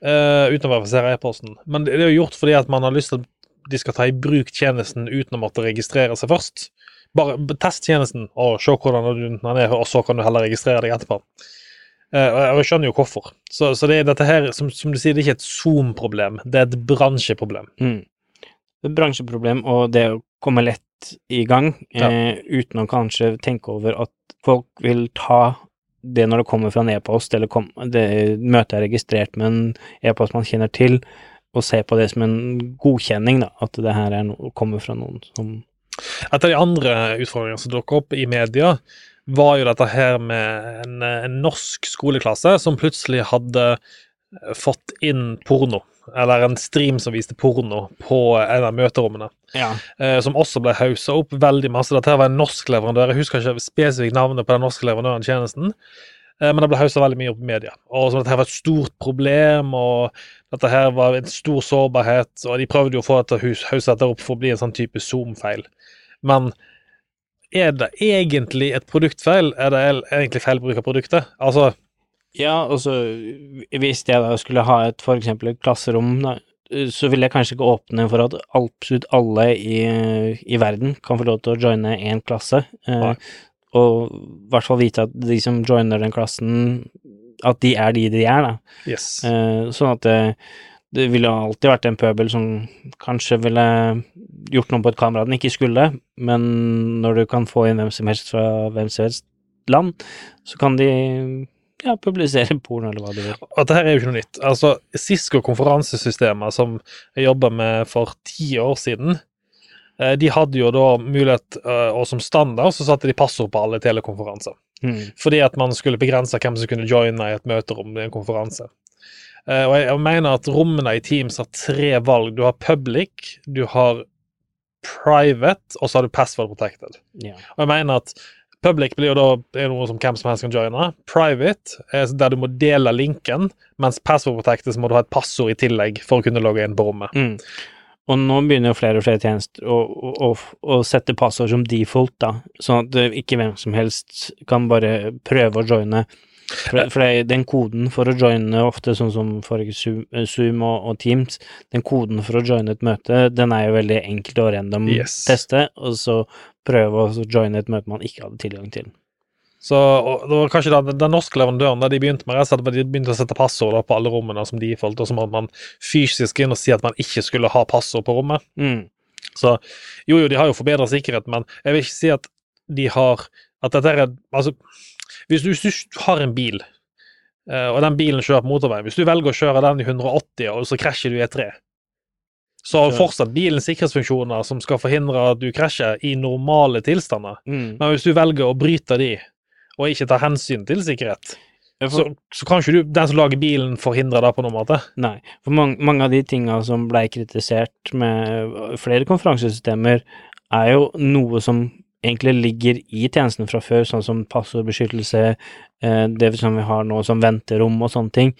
Uh, 0.00 0.48
uten 0.52 0.68
å 0.68 0.74
verifisere 0.74 1.14
e-posten. 1.14 1.56
Men 1.66 1.84
det 1.84 1.96
det 1.96 2.06
er 2.06 2.12
jo 2.14 2.22
gjort 2.24 2.36
fordi 2.40 2.56
at 2.58 2.68
man 2.72 2.82
har 2.82 2.92
lyst 2.96 3.12
til 3.14 3.20
at 3.20 3.28
de 3.70 3.78
skal 3.78 3.94
ta 3.94 4.06
i 4.08 4.12
bruk 4.16 4.50
tjenesten 4.50 5.08
uten 5.08 5.36
å 5.36 5.42
måtte 5.42 5.62
registrere 5.64 6.16
seg 6.18 6.30
først. 6.32 6.70
Bare 7.16 7.36
test 7.60 7.84
tjenesten 7.88 8.28
og 8.38 8.60
se 8.62 8.72
hvordan 8.72 9.38
den 9.40 9.56
er, 9.56 9.72
og 9.74 9.86
så 9.86 10.02
kan 10.06 10.16
du 10.16 10.22
heller 10.24 10.46
registrere 10.46 10.80
deg 10.84 10.94
etterpå. 10.94 11.20
Eh, 12.12 12.28
og 12.32 12.58
jeg- 12.58 12.66
skjønner 12.70 12.90
jo 12.90 12.92
hvorfor. 12.96 13.32
Så, 13.50 13.72
så 13.78 13.86
det 13.86 14.00
er 14.00 14.04
dette 14.08 14.26
her, 14.26 14.50
som, 14.56 14.70
som 14.74 14.92
du 14.92 14.98
sier, 14.98 15.14
det 15.14 15.22
er 15.22 15.28
ikke 15.30 15.38
et 15.38 15.46
Zoom-problem, 15.46 16.40
det 16.44 16.58
er 16.58 16.66
et 16.68 16.78
bransjeproblem. 16.90 17.68
Mm. 17.80 18.00
Det 18.42 18.88
er 18.88 18.90
et 18.90 18.98
bransjeproblem, 18.98 19.64
og 19.68 19.92
det 19.94 20.06
å 20.10 20.22
komme 20.42 20.64
lett 20.64 21.14
i 21.32 21.44
gang 21.48 21.74
eh, 21.94 22.40
uten 22.50 22.82
å 22.82 22.88
kanskje 22.90 23.34
tenke 23.44 23.72
over 23.72 23.94
at 24.02 24.10
folk 24.44 24.66
vil 24.84 25.06
ta 25.16 25.54
det 26.02 26.24
når 26.26 26.42
det 26.42 26.48
kommer 26.48 26.72
fra 26.72 26.80
en 26.80 26.90
e-post, 26.94 27.34
eller 27.36 27.46
kom, 27.52 27.68
det 27.92 28.38
møtet 28.40 28.78
er 28.78 28.86
registrert 28.86 29.36
med 29.36 29.46
en 29.46 29.74
e-post 30.02 30.32
man 30.34 30.46
kjenner 30.48 30.70
til, 30.72 30.98
og 31.54 31.64
se 31.66 31.82
på 31.82 31.96
det 31.98 32.10
som 32.12 32.22
en 32.24 32.36
godkjenning, 32.80 33.42
da, 33.44 33.50
at 33.60 33.76
det 33.76 33.92
her 33.94 34.14
er 34.16 34.24
no, 34.28 34.50
kommer 34.56 34.80
fra 34.80 34.94
noen 34.96 35.20
som 35.36 35.58
Et 36.32 36.32
av 36.44 36.48
de 36.48 36.56
andre 36.56 36.92
utfordringene 37.20 37.60
som 37.60 37.72
dukker 37.74 37.98
opp 38.00 38.14
i 38.16 38.24
media, 38.30 38.78
var 39.36 39.58
jo 39.60 39.66
dette 39.68 39.86
her 39.90 40.18
med 40.22 40.84
en, 40.84 41.00
en 41.06 41.40
norsk 41.44 41.86
skoleklasse 41.88 42.56
som 42.62 42.78
plutselig 42.80 43.24
hadde 43.30 43.74
fått 44.54 44.94
inn 45.02 45.34
porno, 45.46 45.82
eller 46.16 46.44
en 46.46 46.56
stream 46.58 46.98
som 47.02 47.14
viste 47.14 47.34
porno, 47.34 47.88
på 48.02 48.20
en 48.38 48.66
av 48.66 48.76
møterommene. 48.76 49.30
Ja. 49.56 49.72
eh, 49.98 50.20
som 50.22 50.36
også 50.38 50.62
ble 50.62 50.74
haussa 50.78 51.16
opp 51.18 51.34
veldig 51.34 51.72
masse. 51.74 51.94
Dette 51.96 52.14
var 52.14 52.30
en 52.30 52.38
norsk 52.38 52.68
leverandør. 52.70 53.10
Jeg 53.10 53.24
husker 53.24 53.42
ikke 53.42 53.62
spesifikt 53.64 54.14
navnet 54.14 54.46
på 54.46 54.54
den 54.54 54.62
norske 54.62 54.86
leverandøren 54.86 55.26
tjenesten, 55.26 55.74
eh, 56.38 56.52
men 56.52 56.62
det 56.62 56.70
ble 56.70 56.78
haussa 56.78 57.02
veldig 57.02 57.18
mye 57.18 57.32
opp 57.34 57.42
i 57.42 57.50
media. 57.50 57.74
Og 57.90 58.12
så 58.12 58.20
dette 58.20 58.30
her 58.30 58.40
var 58.42 58.46
et 58.46 58.54
stort 58.54 58.94
problem, 59.02 59.74
og 59.74 60.22
dette 60.54 60.70
her 60.70 60.94
var 60.94 61.18
en 61.18 61.30
stor 61.30 61.62
sårbarhet, 61.66 62.32
og 62.46 62.62
de 62.62 62.70
prøvde 62.70 62.98
jo 62.98 63.02
å 63.02 63.08
få 63.08 63.20
dette 63.22 63.42
haussa 63.72 63.98
opp 63.98 64.22
for 64.22 64.36
å 64.36 64.42
bli 64.44 64.54
en 64.54 64.62
sånn 64.62 64.76
type 64.76 65.02
Zoom-feil. 65.02 65.66
Men 66.26 66.52
er 67.52 67.72
det 67.74 67.90
egentlig 68.00 68.70
et 68.76 68.86
produktfeil? 68.90 69.52
Er 69.58 69.72
det 69.74 69.80
egentlig 70.12 70.42
feilbruk 70.44 70.78
av 70.78 70.86
produktet? 70.86 71.30
Altså, 71.42 71.72
Ja, 72.38 72.62
altså 72.70 72.92
hvis 73.74 74.04
jeg 74.06 74.22
da 74.22 74.36
skulle 74.38 74.62
ha 74.62 74.84
et 74.86 75.02
for 75.02 75.18
eksempel 75.18 75.50
et 75.50 75.60
klasserom, 75.64 76.20
da, 76.22 76.36
så 76.94 77.08
vil 77.10 77.26
jeg 77.26 77.32
kanskje 77.34 77.56
ikke 77.56 77.70
åpne 77.72 78.06
for 78.12 78.22
at 78.22 78.36
absolutt 78.54 79.08
alle 79.16 79.48
i, 79.58 79.80
i 80.46 80.60
verden 80.62 80.94
kan 81.02 81.18
få 81.18 81.26
lov 81.26 81.40
til 81.42 81.56
å 81.56 81.58
joine 81.58 81.96
én 81.98 82.22
klasse, 82.22 82.62
eh, 82.86 83.32
og 83.74 84.14
i 84.14 84.50
hvert 84.52 84.66
fall 84.66 84.78
vite 84.78 85.08
at 85.08 85.16
de 85.26 85.40
som 85.42 85.62
joiner 85.66 85.98
den 86.02 86.14
klassen, 86.14 86.84
at 87.46 87.58
de 87.64 87.74
er 87.74 87.94
de 87.96 88.06
de 88.14 88.22
er, 88.22 88.46
da. 88.46 88.78
yes. 88.86 89.24
Eh, 89.26 89.70
sånn 89.74 89.96
at 89.96 90.06
det, 90.96 91.06
ville 91.12 91.30
alltid 91.30 91.70
vært 91.70 91.86
en 91.88 91.98
pøbel 92.00 92.30
som 92.32 92.44
kanskje 93.02 93.38
ville 93.44 93.64
gjort 94.50 94.72
noe 94.72 94.82
på 94.84 94.92
et 94.92 94.98
kamera 94.98 95.26
den 95.28 95.36
ikke 95.36 95.52
skulle, 95.54 95.86
men 96.18 96.46
når 97.04 97.22
du 97.22 97.24
kan 97.30 97.46
få 97.48 97.68
inn 97.70 97.82
hvem 97.82 97.92
som 97.94 98.10
helst 98.10 98.32
fra 98.32 98.44
hvem 98.74 98.90
som 98.90 99.06
helst 99.06 99.26
land, 99.70 100.04
så 100.48 100.58
kan 100.58 100.76
de 100.80 100.90
ja, 101.84 101.96
publisere 102.02 102.58
porno 102.64 102.90
eller 102.90 103.04
hva 103.04 103.14
de 103.14 103.24
vil. 103.24 103.36
Og 103.50 103.66
det 103.66 103.76
her 103.76 103.86
er 103.86 103.94
jo 103.94 104.00
ikke 104.00 104.10
noe 104.10 104.18
nytt. 104.18 104.40
Altså, 104.46 104.74
Cisco 104.98 105.42
konferansesystemer 105.44 106.54
som 106.54 106.78
jeg 107.16 107.28
jobba 107.28 107.52
med 107.54 107.90
for 107.90 108.14
ti 108.26 108.52
år 108.60 108.74
siden, 108.80 109.20
eh, 110.00 110.16
de 110.20 110.32
hadde 110.32 110.60
jo 110.60 110.72
da 110.74 110.86
mulighet, 111.02 111.60
eh, 111.62 111.88
og 111.94 112.08
som 112.10 112.22
standard 112.24 112.74
så 112.76 112.88
satte 112.88 113.10
de 113.10 113.16
passord 113.16 113.52
på 113.54 113.62
alle 113.62 113.80
telekonferanser. 113.82 114.56
Mm. 114.82 115.00
Fordi 115.20 115.42
at 115.44 115.56
man 115.60 115.74
skulle 115.76 116.00
begrense 116.00 116.38
hvem 116.40 116.56
som 116.56 116.68
kunne 116.68 116.88
joine 116.88 117.30
i 117.30 117.36
et 117.36 117.48
møterom 117.48 117.96
i 117.96 118.06
en 118.06 118.14
konferanse. 118.14 118.68
Eh, 119.46 119.64
Og 119.66 119.76
jeg 119.76 119.86
jeg 119.88 120.02
mener 120.04 120.36
at 120.36 120.48
rommene 120.48 120.96
i 120.96 121.04
Teams 121.04 121.40
har 121.40 121.48
tre 121.54 121.92
valg. 122.04 122.34
Du 122.36 122.44
har 122.46 122.58
public, 122.58 123.38
du 123.46 123.64
har 123.66 124.04
private, 124.86 125.76
og 125.80 125.90
så 125.90 125.98
har 125.98 126.06
du 126.06 126.12
password 126.12 126.52
protected. 126.52 127.00
Ja. 127.24 127.34
Og 127.56 127.64
jeg 127.64 127.72
mener 127.72 128.00
at 128.00 128.14
public 128.64 128.94
blir 128.96 129.12
jo 129.12 129.16
da 129.16 129.26
er 129.60 129.68
noe 129.72 129.88
som 129.88 129.98
hvem 130.00 130.16
som 130.20 130.30
helst 130.30 130.44
kan 130.46 130.54
joine. 130.54 130.92
Private 131.08 131.84
er 131.96 132.08
der 132.12 132.32
du 132.32 132.40
må 132.40 132.48
dele 132.60 132.92
linken, 132.92 133.50
mens 133.80 134.00
password 134.04 134.40
protected 134.40 134.76
så 134.76 134.80
må 134.80 134.88
du 134.88 134.96
ha 134.96 135.04
et 135.04 135.12
passord 135.12 135.52
i 135.52 135.58
tillegg 135.58 136.02
for 136.04 136.20
å 136.20 136.26
kunne 136.26 136.42
logge 136.44 136.64
inn 136.64 136.76
på 136.76 136.88
rommet. 136.88 137.16
Mm. 137.16 137.36
Og 138.10 138.18
nå 138.18 138.40
begynner 138.48 138.72
jo 138.72 138.78
flere 138.78 138.98
og 138.98 139.06
flere 139.06 139.22
tjenester 139.22 139.66
å, 139.70 139.76
å, 140.26 140.32
å, 140.66 140.80
sette 140.86 141.14
passord 141.18 141.52
som 141.52 141.62
default, 141.66 142.16
da, 142.22 142.32
sånn 142.62 142.88
at 142.88 143.14
ikke 143.20 143.38
hvem 143.38 143.54
som 143.60 143.76
helst 143.76 144.32
kan 144.50 144.66
bare 144.70 145.12
prøve 145.26 145.60
å 145.60 145.66
joine. 145.66 146.04
For, 146.50 146.90
for 146.90 147.04
det, 147.04 147.28
den 147.30 147.44
koden 147.48 147.90
for 147.94 148.10
å 148.10 148.14
joine, 148.18 148.62
ofte 148.66 148.94
sånn 148.98 149.12
som 149.14 149.28
for 149.46 149.62
Zoom, 149.76 150.02
Zoom 150.26 150.64
og, 150.66 150.88
og 150.90 150.98
Teams, 151.02 151.38
den 151.70 151.84
koden 151.86 152.22
for 152.26 152.40
å 152.40 152.44
joine 152.46 152.74
et 152.74 152.82
møte, 152.86 153.28
den 153.30 153.54
er 153.54 153.68
jo 153.68 153.76
veldig 153.78 154.00
enkelt 154.02 154.40
å 154.42 154.48
random 154.56 154.88
Yes. 154.90 155.20
teste, 155.28 155.68
og 155.78 155.94
så 156.00 156.24
prøve 156.66 157.06
å 157.06 157.24
joine 157.24 157.62
et 157.62 157.70
møte 157.70 157.90
man 157.90 158.02
ikke 158.02 158.26
hadde 158.26 158.42
tilgang 158.42 158.72
til. 158.74 158.90
Så 159.60 159.76
det 160.24 160.32
var 160.32 160.52
kanskje 160.52 160.72
den, 160.72 160.98
den 160.98 161.12
norske 161.12 161.36
leverandøren 161.36 161.82
der 161.82 161.92
de 161.92 161.98
begynte 162.00 162.24
med 162.28 162.38
det, 162.40 162.72
de 162.78 162.84
begynte 162.88 163.12
å 163.12 163.18
sette 163.18 163.36
passord 163.36 163.76
på 163.86 163.96
alle 163.96 164.12
rommene 164.12 164.44
som 164.48 164.60
de 164.60 164.72
fulgte, 164.80 165.04
og 165.04 165.10
så 165.10 165.16
måtte 165.18 165.34
man 165.34 165.50
fysisk 165.84 166.40
inn 166.40 166.54
og 166.54 166.58
si 166.58 166.72
at 166.72 166.84
man 166.86 166.96
ikke 167.00 167.22
skulle 167.26 167.50
ha 167.52 167.66
passord 167.68 168.06
på 168.08 168.16
rommet. 168.16 168.42
Mm. 168.56 168.86
Så 169.36 169.58
jo, 170.08 170.16
jo, 170.16 170.28
de 170.32 170.38
har 170.40 170.48
jo 170.48 170.56
forbedret 170.56 170.90
sikkerhet, 170.90 171.28
men 171.30 171.44
jeg 171.60 171.76
vil 171.76 171.84
ikke 171.84 171.98
si 171.98 172.12
at 172.16 172.30
de 172.70 172.88
har 172.90 173.28
At 173.60 173.74
dette 173.74 173.90
er 173.92 174.06
Altså, 174.32 174.54
hvis 175.30 175.46
du, 175.46 175.50
hvis 175.54 175.82
du 175.90 176.00
har 176.04 176.22
en 176.22 176.34
bil, 176.36 176.60
eh, 177.50 177.68
og 177.70 177.80
den 177.84 177.98
bilen 177.98 178.24
kjører 178.24 178.44
på 178.44 178.52
motorveien 178.52 178.86
Hvis 178.86 178.98
du 178.98 179.04
velger 179.08 179.32
å 179.32 179.40
kjøre 179.40 179.64
den 179.64 179.82
i 179.82 179.88
180, 179.88 180.48
og 180.52 180.68
så 180.68 180.78
krasjer 180.80 181.14
du 181.14 181.20
i 181.20 181.26
et 181.26 181.34
tre, 181.34 181.50
så 182.62 182.84
har 182.84 182.96
fortsatt 182.96 183.32
bilen 183.32 183.62
sikkerhetsfunksjoner 183.64 184.42
som 184.44 184.60
skal 184.60 184.80
forhindre 184.80 185.30
at 185.32 185.40
du 185.40 185.48
krasjer 185.54 186.00
i 186.04 186.14
normale 186.18 186.82
tilstander. 186.84 187.38
Mm. 187.48 187.78
Men 187.80 187.94
hvis 187.94 188.04
du 188.04 188.12
velger 188.16 188.50
å 188.50 188.56
bryte 188.58 188.98
de, 189.00 189.14
og 189.78 189.88
ikke 189.88 190.08
ta 190.10 190.18
hensyn 190.20 190.66
til 190.68 190.82
sikkerhet, 190.84 191.36
for... 191.80 191.94
så, 191.94 192.04
så 192.36 192.48
kan 192.48 192.60
ikke 192.60 192.74
du, 192.76 192.80
den 192.84 193.08
som 193.08 193.16
lager 193.16 193.40
bilen, 193.40 193.78
forhindre 193.80 194.20
det 194.20 194.34
på 194.36 194.44
noen 194.44 194.58
måte. 194.58 194.76
Nei, 195.00 195.16
for 195.46 195.56
mange, 195.56 195.80
mange 195.80 196.04
av 196.04 196.12
de 196.12 196.20
tinga 196.28 196.58
som 196.66 196.84
blei 196.90 197.06
kritisert 197.12 197.94
med 197.96 198.76
flere 198.80 199.08
konferansesystemer, 199.08 200.04
er 200.50 200.72
jo 200.74 200.90
noe 201.00 201.40
som 201.40 201.64
egentlig 202.04 202.34
ligger 202.38 202.80
i 202.88 203.04
tjenesten 203.08 203.48
fra 203.50 203.60
før, 203.64 203.84
sånn 203.88 204.04
som 204.04 204.24
passordbeskyttelse, 204.30 205.22
eh, 205.82 206.06
det 206.08 206.32
som 206.40 206.56
vi 206.56 206.66
har 206.66 206.84
nå 206.84 207.02
som 207.06 207.22
venterom 207.22 207.80
og 207.82 207.92
sånne 207.92 208.16
ting, 208.16 208.34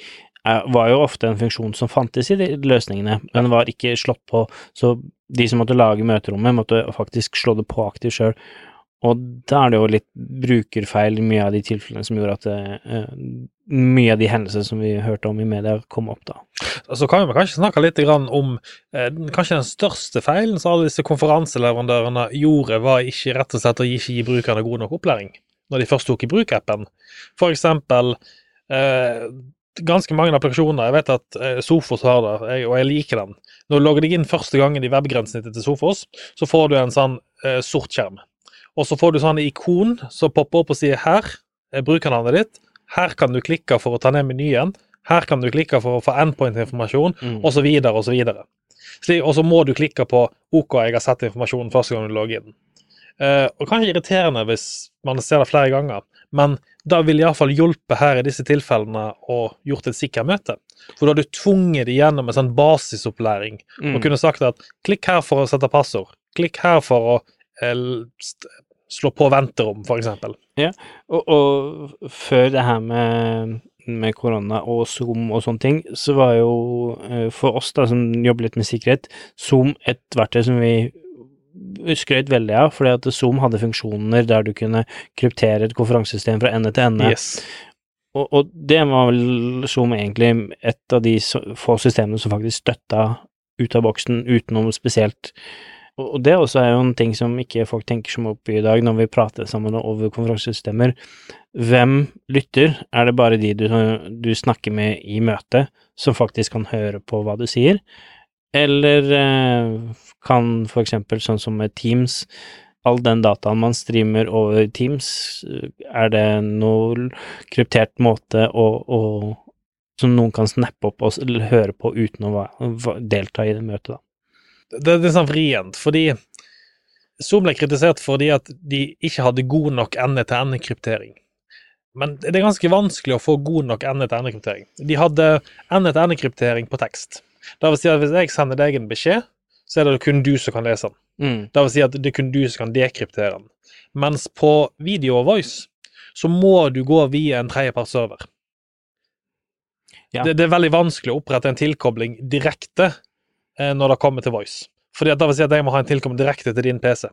var 0.44 0.88
jo 0.88 1.02
ofte 1.04 1.28
en 1.28 1.36
funksjon 1.36 1.74
som 1.76 1.88
fantes 1.92 2.30
i 2.32 2.36
de 2.40 2.46
løsningene, 2.64 3.18
men 3.34 3.50
var 3.52 3.68
ikke 3.68 3.92
slått 3.98 4.22
på, 4.30 4.46
så 4.72 4.94
de 5.28 5.46
som 5.48 5.60
måtte 5.60 5.76
lage 5.76 6.06
møterommet, 6.06 6.56
måtte 6.56 6.80
faktisk 6.96 7.36
slå 7.36 7.54
det 7.58 7.66
på 7.68 7.84
aktivt 7.84 8.16
sjøl. 8.16 8.32
Og 9.06 9.20
da 9.48 9.62
er 9.64 9.72
det 9.72 9.78
jo 9.78 9.90
litt 9.94 10.08
brukerfeil 10.46 11.20
i 11.20 11.24
mye 11.24 11.46
av 11.46 11.54
de 11.56 11.62
tilfellene 11.64 12.04
som 12.04 12.18
gjorde 12.18 12.36
at 12.36 12.48
eh, 12.52 13.04
mye 13.70 14.14
av 14.14 14.18
de 14.18 14.28
hendelsene 14.30 14.66
som 14.66 14.80
vi 14.82 14.96
hørte 15.02 15.30
om 15.30 15.38
i 15.42 15.46
media, 15.48 15.76
kom 15.92 16.10
opp 16.10 16.22
da. 16.28 16.40
Så 16.96 17.06
kan 17.10 17.28
vi 17.28 17.36
kanskje 17.36 17.60
snakke 17.60 17.82
litt 17.82 18.00
om 18.10 18.56
eh, 18.58 19.10
kanskje 19.34 19.60
den 19.60 19.66
største 19.66 20.22
feilen 20.24 20.58
som 20.58 20.74
alle 20.74 20.88
disse 20.88 21.04
konferanseleverandørene 21.06 22.28
gjorde, 22.36 22.80
var 22.82 23.06
ikke 23.06 23.36
rett 23.38 23.54
og 23.54 23.62
slett 23.62 23.82
å 23.82 23.86
ikke 23.86 24.16
gi 24.16 24.26
brukerne 24.26 24.66
god 24.66 24.84
nok 24.84 24.98
opplæring 24.98 25.32
når 25.70 25.84
de 25.84 25.86
først 25.86 26.08
tok 26.10 26.24
i 26.26 26.28
bruk 26.30 26.50
appen. 26.56 26.82
For 27.38 27.54
eksempel 27.54 28.16
eh, 28.74 29.28
ganske 29.86 30.16
mange 30.18 30.34
applikasjoner, 30.34 30.88
jeg 30.88 30.96
vet 30.96 31.12
at 31.14 31.38
eh, 31.38 31.60
Sofos 31.62 32.02
har 32.02 32.24
det, 32.26 32.64
og 32.66 32.74
jeg 32.74 32.88
liker 32.88 33.22
den. 33.22 33.36
Når 33.70 33.78
du 33.78 33.86
logger 33.86 34.06
deg 34.06 34.16
inn 34.16 34.26
første 34.26 34.58
gangen 34.58 34.82
i 34.82 34.90
webgrensesnittet 34.90 35.54
til 35.54 35.68
Sofos, 35.68 36.08
så 36.34 36.50
får 36.50 36.72
du 36.72 36.76
en 36.80 36.90
sånn 36.94 37.20
sort 37.64 37.94
skjerm. 37.94 38.18
Og 38.76 38.84
så 38.88 38.98
får 38.98 39.14
du 39.14 39.20
sånn 39.22 39.38
ikon 39.40 39.94
som 40.10 40.34
popper 40.34 40.64
opp 40.64 40.74
og 40.74 40.78
sier 40.78 40.98
her 41.04 41.24
er 41.70 41.86
brukernavnet 41.86 42.36
ditt, 42.36 42.60
her 42.96 43.14
kan 43.18 43.32
du 43.32 43.40
klikke 43.40 43.78
for 43.80 43.96
å 43.96 44.00
ta 44.02 44.10
ned 44.10 44.26
menyen, 44.30 44.74
Her 45.08 45.22
kan 45.24 45.40
du 45.40 45.48
klikke 45.50 45.80
for 45.80 45.96
å 45.98 46.02
få 46.04 46.12
endpoint-informasjon, 46.20 47.14
Mm. 47.22 47.38
så 47.54 47.62
videre 47.62 47.94
og 47.96 49.34
så 49.34 49.42
må 49.42 49.64
du 49.64 49.72
klikke 49.74 50.04
på 50.06 50.28
OK, 50.52 50.74
jeg 50.84 50.92
har 50.92 51.00
sett 51.00 51.22
informasjonen 51.24 51.70
første 51.72 51.94
gang 51.96 52.06
du 52.08 52.14
logger 52.14 52.42
inn. 52.42 52.54
Eh, 53.18 53.48
og 53.58 53.66
kanskje 53.68 53.90
irriterende 53.94 54.44
hvis 54.46 54.90
man 55.04 55.16
ser 55.18 55.38
det 55.38 55.48
flere 55.48 55.70
ganger, 55.72 56.02
men 56.32 56.58
da 56.86 57.00
vil 57.02 57.18
iallfall 57.20 57.48
hjelpe 57.52 57.96
her 57.96 58.16
i 58.20 58.22
disse 58.22 58.44
tilfellene 58.44 59.14
og 59.28 59.56
gjort 59.66 59.86
et 59.88 59.96
sikkert 59.96 60.26
møte. 60.26 60.56
For 60.98 61.06
da 61.06 61.12
har 61.14 61.22
du 61.22 61.22
tvunget 61.32 61.86
de 61.86 61.96
gjennom 61.96 62.28
en 62.28 62.34
sånn 62.36 62.54
basisopplæring 62.54 63.58
Mm. 63.82 63.94
og 63.96 64.02
kunne 64.02 64.18
sagt 64.20 64.42
at 64.42 64.56
klikk 64.84 65.04
her 65.06 65.22
for 65.22 65.44
å 65.44 65.48
sette 65.48 65.68
passord, 65.70 66.12
klikk 66.36 66.56
her 66.58 66.80
for 66.80 67.00
å 67.18 67.20
eh, 67.62 68.04
slå 68.90 69.12
på 69.14 69.28
venterom, 69.32 69.84
for 69.86 70.00
eksempel. 70.00 70.36
Og, 71.08 71.28
og 71.30 72.10
før 72.12 72.50
det 72.54 72.64
her 72.66 72.80
med, 72.84 73.60
med 73.86 74.16
korona 74.18 74.62
og 74.66 74.86
Zoom 74.90 75.30
og 75.30 75.44
sånne 75.44 75.62
ting, 75.62 75.78
så 75.94 76.16
var 76.18 76.34
jo 76.38 76.50
eh, 77.06 77.28
for 77.34 77.60
oss 77.60 77.72
da 77.76 77.86
som 77.90 78.10
jobber 78.24 78.48
litt 78.48 78.58
med 78.60 78.68
sikkerhet, 78.68 79.10
Zoom 79.40 79.74
et 79.88 80.02
verktøy 80.18 80.42
som 80.48 80.60
vi 80.62 80.74
skrøt 81.98 82.30
veldig 82.30 82.54
av, 82.56 82.70
fordi 82.74 82.92
at 82.96 83.08
Zoom 83.14 83.40
hadde 83.42 83.60
funksjoner 83.62 84.28
der 84.28 84.44
du 84.46 84.52
kunne 84.56 84.84
kryptere 85.18 85.66
et 85.66 85.74
konferansesystem 85.76 86.40
fra 86.42 86.52
ende 86.56 86.72
til 86.74 86.88
ende. 86.88 87.10
Yes. 87.12 87.40
Og, 88.16 88.26
og 88.34 88.54
det 88.54 88.80
var 88.90 89.10
vel 89.10 89.66
Zoom 89.70 89.94
egentlig 89.94 90.32
et 90.66 90.94
av 90.94 91.02
de 91.04 91.16
få 91.58 91.76
systemene 91.78 92.18
som 92.18 92.32
faktisk 92.34 92.64
støtta 92.64 93.04
ut 93.60 93.76
av 93.76 93.84
boksen 93.84 94.24
utenom 94.26 94.70
spesielt. 94.74 95.34
Og 95.98 96.20
det 96.24 96.36
også 96.38 96.60
er 96.62 96.70
jo 96.72 96.84
en 96.84 96.94
ting 96.96 97.12
som 97.16 97.34
ikke 97.40 97.66
folk 97.68 97.86
tenker 97.88 98.22
mye 98.22 98.36
opp 98.36 98.52
i 98.52 98.62
dag, 98.64 98.82
når 98.84 98.98
vi 99.02 99.10
prater 99.10 99.48
sammen 99.50 99.74
over 99.78 100.12
konferansesystemer. 100.12 100.94
Hvem 101.58 101.96
lytter? 102.30 102.78
Er 102.94 103.08
det 103.08 103.16
bare 103.18 103.40
de 103.40 103.52
du, 103.58 103.66
du 104.22 104.30
snakker 104.34 104.74
med 104.74 105.02
i 105.02 105.20
møtet, 105.24 105.72
som 105.98 106.16
faktisk 106.16 106.56
kan 106.56 106.68
høre 106.70 107.02
på 107.02 107.24
hva 107.26 107.36
du 107.40 107.46
sier? 107.50 107.82
Eller 108.56 109.12
eh, 109.14 109.76
kan 110.26 110.50
for 110.70 110.82
eksempel 110.82 111.22
sånn 111.22 111.38
som 111.42 111.58
med 111.60 111.74
Teams, 111.78 112.24
all 112.86 112.98
den 113.04 113.20
dataen 113.22 113.60
man 113.60 113.76
streamer 113.76 114.30
over 114.30 114.66
Teams, 114.74 115.44
er 115.90 116.10
det 116.14 116.26
noen 116.46 117.10
kryptert 117.52 117.92
måte 118.02 118.48
å, 118.48 118.66
å 118.88 119.00
som 120.00 120.14
noen 120.16 120.32
kan 120.32 120.48
snappe 120.48 120.88
opp 120.88 121.04
og 121.04 121.34
høre 121.50 121.74
på 121.76 121.92
uten 121.92 122.30
å 122.30 122.46
delta 123.00 123.44
i 123.44 123.52
det 123.52 123.64
møtet, 123.64 123.98
da. 123.98 124.00
Det, 124.70 124.98
er 125.00 125.14
sånn 125.14 125.28
vrient, 125.30 125.78
fordi 125.78 126.12
Zoom 127.20 127.44
ble 127.44 127.56
kritisert 127.58 128.00
fordi 128.00 128.30
at 128.32 128.48
de 128.48 128.84
ikke 129.04 129.24
hadde 129.26 129.48
god 129.50 129.74
nok 129.76 129.98
ende-til-ende-kryptering. 130.00 131.16
Men 131.98 132.14
det 132.22 132.32
er 132.32 132.44
ganske 132.44 132.70
vanskelig 132.70 133.16
å 133.16 133.22
få 133.22 133.34
god 133.44 133.66
nok 133.72 133.84
ende-til-ende-kryptering. 133.90 134.68
De 134.78 134.96
hadde 134.96 135.26
ende-til-ende-kryptering 135.74 136.70
på 136.70 136.80
tekst. 136.80 137.20
Det 137.58 137.72
vil 137.72 137.80
si 137.80 137.90
at 137.90 138.00
hvis 138.00 138.14
jeg 138.14 138.32
sender 138.32 138.58
deg 138.60 138.78
en 138.78 138.88
beskjed, 138.90 139.26
så 139.70 139.82
er 139.82 139.90
det 139.90 140.02
kun 140.04 140.22
du 140.26 140.36
som 140.40 140.54
kan 140.54 140.66
lese 140.66 140.88
den. 140.88 140.98
Mm. 141.20 141.40
Det 141.52 141.64
vil 141.64 141.72
si 141.74 141.84
at 141.84 141.96
det 141.96 142.12
er 142.12 142.16
kun 142.16 142.32
du 142.34 142.42
som 142.46 142.64
kan 142.64 142.74
dekryptere 142.74 143.34
den. 143.36 143.48
Mens 143.98 144.28
på 144.28 144.70
video 144.82 145.18
og 145.20 145.28
voice 145.28 145.66
så 146.16 146.30
må 146.30 146.68
du 146.74 146.82
gå 146.86 147.02
via 147.12 147.40
en 147.40 147.50
tredjepartsserver. 147.50 148.24
Ja. 150.10 150.24
Det, 150.24 150.34
det 150.38 150.46
er 150.46 150.54
veldig 150.54 150.72
vanskelig 150.74 151.12
å 151.12 151.20
opprette 151.20 151.50
en 151.50 151.58
tilkobling 151.58 152.16
direkte 152.30 152.90
når 153.76 153.94
det 153.94 154.02
kommer 154.02 154.24
til 154.24 154.32
voice. 154.32 154.68
Fordi 154.96 155.12
at 155.12 155.18
det 155.20 155.26
vil 155.30 155.36
si 155.38 155.42
at 155.46 155.52
jeg 155.52 155.64
må 155.64 155.74
ha 155.74 155.82
en 155.82 155.90
tilkommer 155.90 156.18
direkte 156.18 156.54
til 156.54 156.66
din 156.66 156.80
PC. 156.82 157.08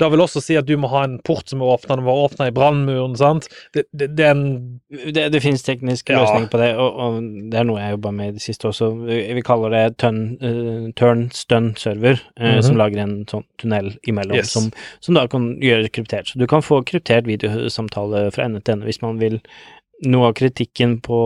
Det 0.00 0.06
vil 0.12 0.22
også 0.22 0.40
si 0.40 0.54
at 0.56 0.66
du 0.68 0.76
må 0.80 0.88
ha 0.92 1.02
en 1.04 1.18
port 1.26 1.50
som 1.50 1.60
er 1.60 1.72
åpna, 1.74 1.96
den 1.98 2.04
må 2.06 2.12
være 2.12 2.28
åpna 2.28 2.46
i 2.48 2.52
brannmuren. 2.54 3.16
sant? 3.18 3.48
Det, 3.74 3.84
det, 3.92 4.10
det 4.16 4.26
en 4.30 4.44
Det, 4.88 5.26
det 5.32 5.42
finnes 5.42 5.62
tekniske 5.66 6.12
Ja. 6.12 6.22
løsninger 6.22 6.48
på 6.48 6.60
det, 6.62 6.70
og, 6.80 6.96
og 6.96 7.18
det 7.52 7.58
er 7.58 7.66
noe 7.68 7.80
jeg 7.82 7.96
jobba 7.96 8.12
med 8.14 8.28
i 8.28 8.36
det 8.38 8.42
siste 8.42 8.68
også. 8.70 8.90
Vi 9.04 9.18
vi 9.34 9.42
kaller 9.44 9.74
det 9.74 9.98
turn, 9.98 10.38
uh, 10.40 10.88
turn 10.96 11.28
stun 11.34 11.74
server, 11.76 12.16
uh, 12.40 12.46
mm 12.46 12.52
-hmm. 12.54 12.62
som 12.62 12.76
lager 12.76 13.02
en 13.02 13.26
sånn 13.26 13.44
tunnel 13.58 13.98
imellom, 14.08 14.36
Yes. 14.36 14.52
som, 14.52 14.70
som 15.00 15.14
da 15.14 15.26
kan 15.26 15.58
gjøre 15.60 15.88
kryptert. 15.88 16.28
Så 16.28 16.38
du 16.38 16.46
kan 16.46 16.62
få 16.62 16.82
kryptert 16.82 17.26
videosamtale 17.26 18.30
fra 18.30 18.44
ende 18.44 18.60
til 18.60 18.72
ende 18.72 18.84
hvis 18.86 19.02
man 19.02 19.18
vil. 19.20 19.40
Noe 20.06 20.28
av 20.30 20.36
kritikken 20.38 21.00
på 21.02 21.18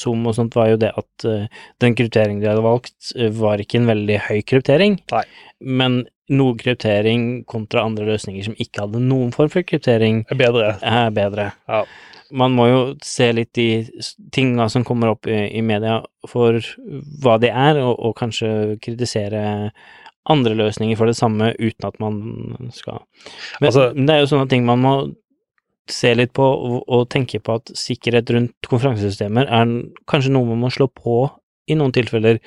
Zoom 0.00 0.24
og 0.30 0.36
sånt 0.38 0.54
var 0.56 0.70
jo 0.70 0.80
det 0.80 0.94
at 0.96 1.26
uh, 1.28 1.44
den 1.82 1.96
krypteringen 1.98 2.40
de 2.40 2.48
hadde 2.48 2.64
valgt, 2.64 2.96
uh, 3.18 3.28
var 3.36 3.60
ikke 3.60 3.82
en 3.82 3.90
veldig 3.90 4.18
høy 4.30 4.38
kryptering, 4.48 4.96
Nei. 5.12 5.24
men 5.60 6.04
noe 6.32 6.56
kryptering 6.56 7.44
kontra 7.44 7.84
andre 7.84 8.06
løsninger 8.08 8.46
som 8.46 8.56
ikke 8.56 8.86
hadde 8.86 9.02
noen 9.04 9.34
form 9.34 9.50
for 9.52 9.66
kryptering, 9.68 10.22
er 10.32 10.40
bedre. 10.40 10.70
er 10.80 11.12
bedre. 11.12 11.50
Ja. 11.68 11.82
Man 12.34 12.54
må 12.56 12.66
jo 12.70 12.78
se 13.04 13.28
litt 13.36 13.52
de 13.54 13.84
tinga 14.32 14.70
som 14.72 14.86
kommer 14.88 15.12
opp 15.12 15.28
i, 15.28 15.42
i 15.52 15.60
media 15.62 15.98
for 16.26 16.56
hva 17.22 17.36
de 17.42 17.52
er, 17.52 17.82
og, 17.82 17.92
og 18.00 18.16
kanskje 18.18 18.78
kritisere 18.82 19.44
andre 20.32 20.54
løsninger 20.56 20.96
for 20.96 21.10
det 21.10 21.18
samme 21.18 21.52
uten 21.58 21.84
at 21.84 22.00
man 22.00 22.70
skal 22.72 23.02
Men 23.60 23.68
Altså- 23.68 23.92
det 23.92 24.10
er 24.10 24.20
jo 24.20 24.30
sånne 24.32 24.48
ting 24.48 24.64
man 24.64 24.80
må 24.80 24.94
se 25.90 26.14
litt 26.16 26.32
på 26.36 26.44
og, 26.44 27.08
tenke 27.12 27.40
på 27.44 27.58
at 27.58 27.72
sikkerhet 27.76 28.30
rundt 28.34 28.68
konferansesystemer 28.70 29.50
er 29.52 29.74
kanskje 30.10 30.32
noe 30.32 30.48
man 30.48 30.62
må 30.64 30.72
slå 30.72 30.88
på 30.88 31.26
i 31.70 31.76
noen 31.78 31.94
tilfeller 31.96 32.40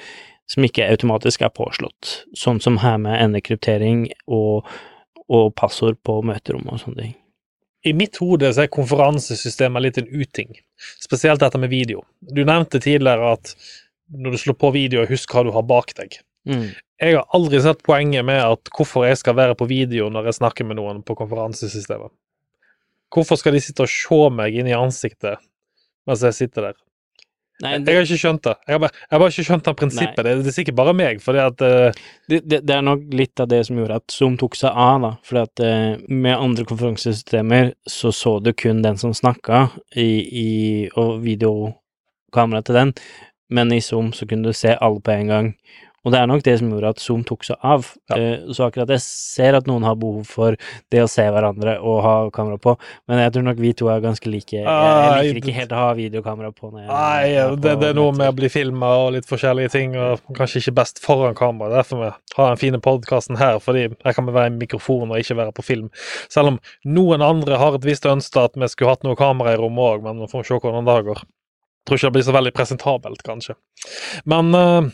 som 0.48 0.64
ikke 0.64 0.88
automatisk 0.88 1.44
er 1.44 1.52
påslått, 1.54 2.24
sånn 2.38 2.62
som 2.64 2.80
her 2.82 2.98
med 3.04 3.20
endekryptering 3.20 4.06
og, 4.32 4.68
og 5.28 5.50
passord 5.60 6.00
på 6.08 6.22
møterom 6.26 6.70
og 6.72 6.80
sånne 6.82 7.02
ting. 7.04 7.16
I 7.88 7.94
mitt 7.96 8.18
hode 8.20 8.50
så 8.56 8.64
er 8.64 8.72
konferansesystemet 8.74 9.84
litt 9.84 10.00
en 10.02 10.10
uting, 10.10 10.56
spesielt 11.04 11.44
dette 11.44 11.60
med 11.62 11.72
video. 11.72 12.02
Du 12.20 12.42
nevnte 12.48 12.82
tidligere 12.84 13.36
at 13.36 13.54
når 14.08 14.34
du 14.34 14.40
slår 14.42 14.58
på 14.60 14.72
video, 14.76 15.06
husk 15.08 15.34
hva 15.36 15.44
du 15.44 15.52
har 15.56 15.68
bak 15.68 15.94
deg. 16.00 16.18
Mm. 16.48 16.70
Jeg 17.04 17.18
har 17.18 17.28
aldri 17.36 17.60
sett 17.62 17.84
poenget 17.86 18.26
med 18.26 18.40
at 18.40 18.72
hvorfor 18.74 19.06
jeg 19.06 19.20
skal 19.20 19.36
være 19.38 19.58
på 19.60 19.68
video 19.70 20.08
når 20.10 20.32
jeg 20.32 20.40
snakker 20.40 20.68
med 20.68 20.80
noen 20.80 21.04
på 21.06 21.16
konferansesystemet. 21.20 22.14
Hvorfor 23.14 23.40
skal 23.40 23.56
de 23.56 23.64
sitte 23.64 23.86
og 23.86 23.92
se 23.92 24.20
meg 24.34 24.58
inn 24.58 24.70
i 24.70 24.76
ansiktet 24.78 25.42
mens 26.08 26.24
jeg 26.24 26.36
sitter 26.36 26.70
der? 26.70 26.78
Nei, 27.58 27.72
Jeg 27.82 27.96
har 27.96 28.04
ikke 28.06 28.20
skjønt 28.22 28.44
det. 28.46 28.54
Jeg 28.68 28.76
har 28.76 28.82
bare, 28.84 28.94
jeg 29.02 29.16
har 29.16 29.22
bare 29.22 29.34
ikke 29.34 29.44
skjønt 29.48 29.66
det 29.66 29.72
prinsippet. 29.80 30.20
Det, 30.28 30.34
det 30.46 30.52
er 30.52 30.56
sikkert 30.60 30.76
bare 30.78 30.94
meg, 30.94 31.22
fordi 31.26 31.40
at 31.42 31.64
uh... 31.66 32.04
det, 32.30 32.42
det, 32.46 32.60
det 32.70 32.76
er 32.76 32.84
nok 32.86 33.08
litt 33.18 33.42
av 33.42 33.50
det 33.50 33.64
som 33.66 33.80
gjorde 33.80 33.98
at 33.98 34.14
Zoom 34.14 34.36
tok 34.38 34.58
seg 34.60 34.78
av, 34.78 35.00
da. 35.02 35.12
Fordi 35.26 35.42
at 35.42 35.64
uh, 35.66 36.04
med 36.14 36.36
andre 36.36 36.68
konferansesystemer 36.70 37.72
så 37.90 38.14
så 38.14 38.36
du 38.46 38.52
kun 38.54 38.84
den 38.86 39.02
som 39.02 39.16
snakka, 39.18 39.64
i, 39.98 40.10
i, 40.44 40.52
og 41.02 41.24
videokameraet 41.26 42.70
til 42.70 42.78
den, 42.78 42.94
men 43.50 43.74
i 43.74 43.82
Zoom 43.82 44.14
så 44.14 44.30
kunne 44.30 44.54
du 44.54 44.58
se 44.58 44.78
alle 44.78 45.02
på 45.02 45.18
en 45.18 45.34
gang. 45.34 45.52
Og 46.08 46.14
det 46.14 46.22
er 46.22 46.30
nok 46.32 46.44
det 46.46 46.54
som 46.62 46.70
gjorde 46.72 46.92
at 46.96 47.02
Zoom 47.04 47.24
tok 47.28 47.44
seg 47.44 47.60
av. 47.68 47.90
Ja. 48.08 48.18
Eh, 48.18 48.52
så 48.56 48.68
akkurat 48.70 48.92
jeg 48.96 49.04
ser 49.04 49.58
at 49.58 49.68
noen 49.68 49.84
har 49.84 49.98
behov 50.00 50.24
for 50.30 50.56
det 50.94 51.02
å 51.04 51.10
se 51.12 51.26
hverandre 51.28 51.74
og 51.84 51.98
ha 52.06 52.14
kamera 52.34 52.60
på, 52.64 52.78
men 53.12 53.20
jeg 53.26 53.34
tror 53.36 53.48
nok 53.50 53.60
vi 53.60 53.74
to 53.76 53.90
er 53.92 54.04
ganske 54.04 54.32
like. 54.32 54.56
Jeg, 54.56 54.64
jeg 54.64 55.28
liker 55.28 55.42
ikke 55.42 55.58
helt 55.58 55.76
å 55.76 55.82
ha 55.82 55.90
videokamera 55.98 56.54
på 56.56 56.72
når 56.72 56.86
jeg 56.86 56.90
Nei, 56.94 57.46
på 57.52 57.60
det, 57.66 57.76
det 57.84 57.92
er 57.92 58.00
noe 58.00 58.16
med 58.16 58.32
å 58.32 58.38
bli 58.38 58.52
filma 58.52 58.94
og 59.04 59.12
litt 59.18 59.28
forskjellige 59.28 59.74
ting, 59.76 59.98
og 60.00 60.24
kanskje 60.38 60.64
ikke 60.64 60.78
best 60.80 61.04
foran 61.04 61.36
kamera. 61.38 61.74
Derfor 61.82 62.04
vi 62.06 62.12
har 62.38 62.54
den 62.54 62.62
fine 62.64 62.82
podkasten 62.84 63.40
her, 63.42 63.60
fordi 63.64 63.88
jeg 63.90 64.18
kan 64.18 64.32
være 64.32 64.54
i 64.54 64.58
mikrofon 64.58 65.12
og 65.12 65.20
ikke 65.20 65.40
være 65.42 65.56
på 65.58 65.66
film. 65.66 65.92
Selv 66.32 66.54
om 66.54 66.62
noen 66.88 67.26
andre 67.26 67.60
har 67.60 67.76
et 67.76 67.88
visst 67.88 68.08
ønske 68.08 68.48
at 68.48 68.56
vi 68.56 68.72
skulle 68.72 68.96
hatt 68.96 69.04
noe 69.08 69.20
kamera 69.20 69.58
i 69.58 69.60
rommet 69.60 69.98
òg, 69.98 70.06
men 70.08 70.24
vi 70.24 70.32
får 70.32 70.48
se 70.48 70.62
hvordan 70.64 70.88
det 70.88 71.02
går. 71.10 71.26
Tror 71.88 72.00
ikke 72.00 72.10
det 72.10 72.16
blir 72.18 72.28
så 72.28 72.36
veldig 72.36 72.54
presentabelt, 72.56 73.24
kanskje. 73.24 73.56
Men 74.28 74.56
eh, 74.56 74.90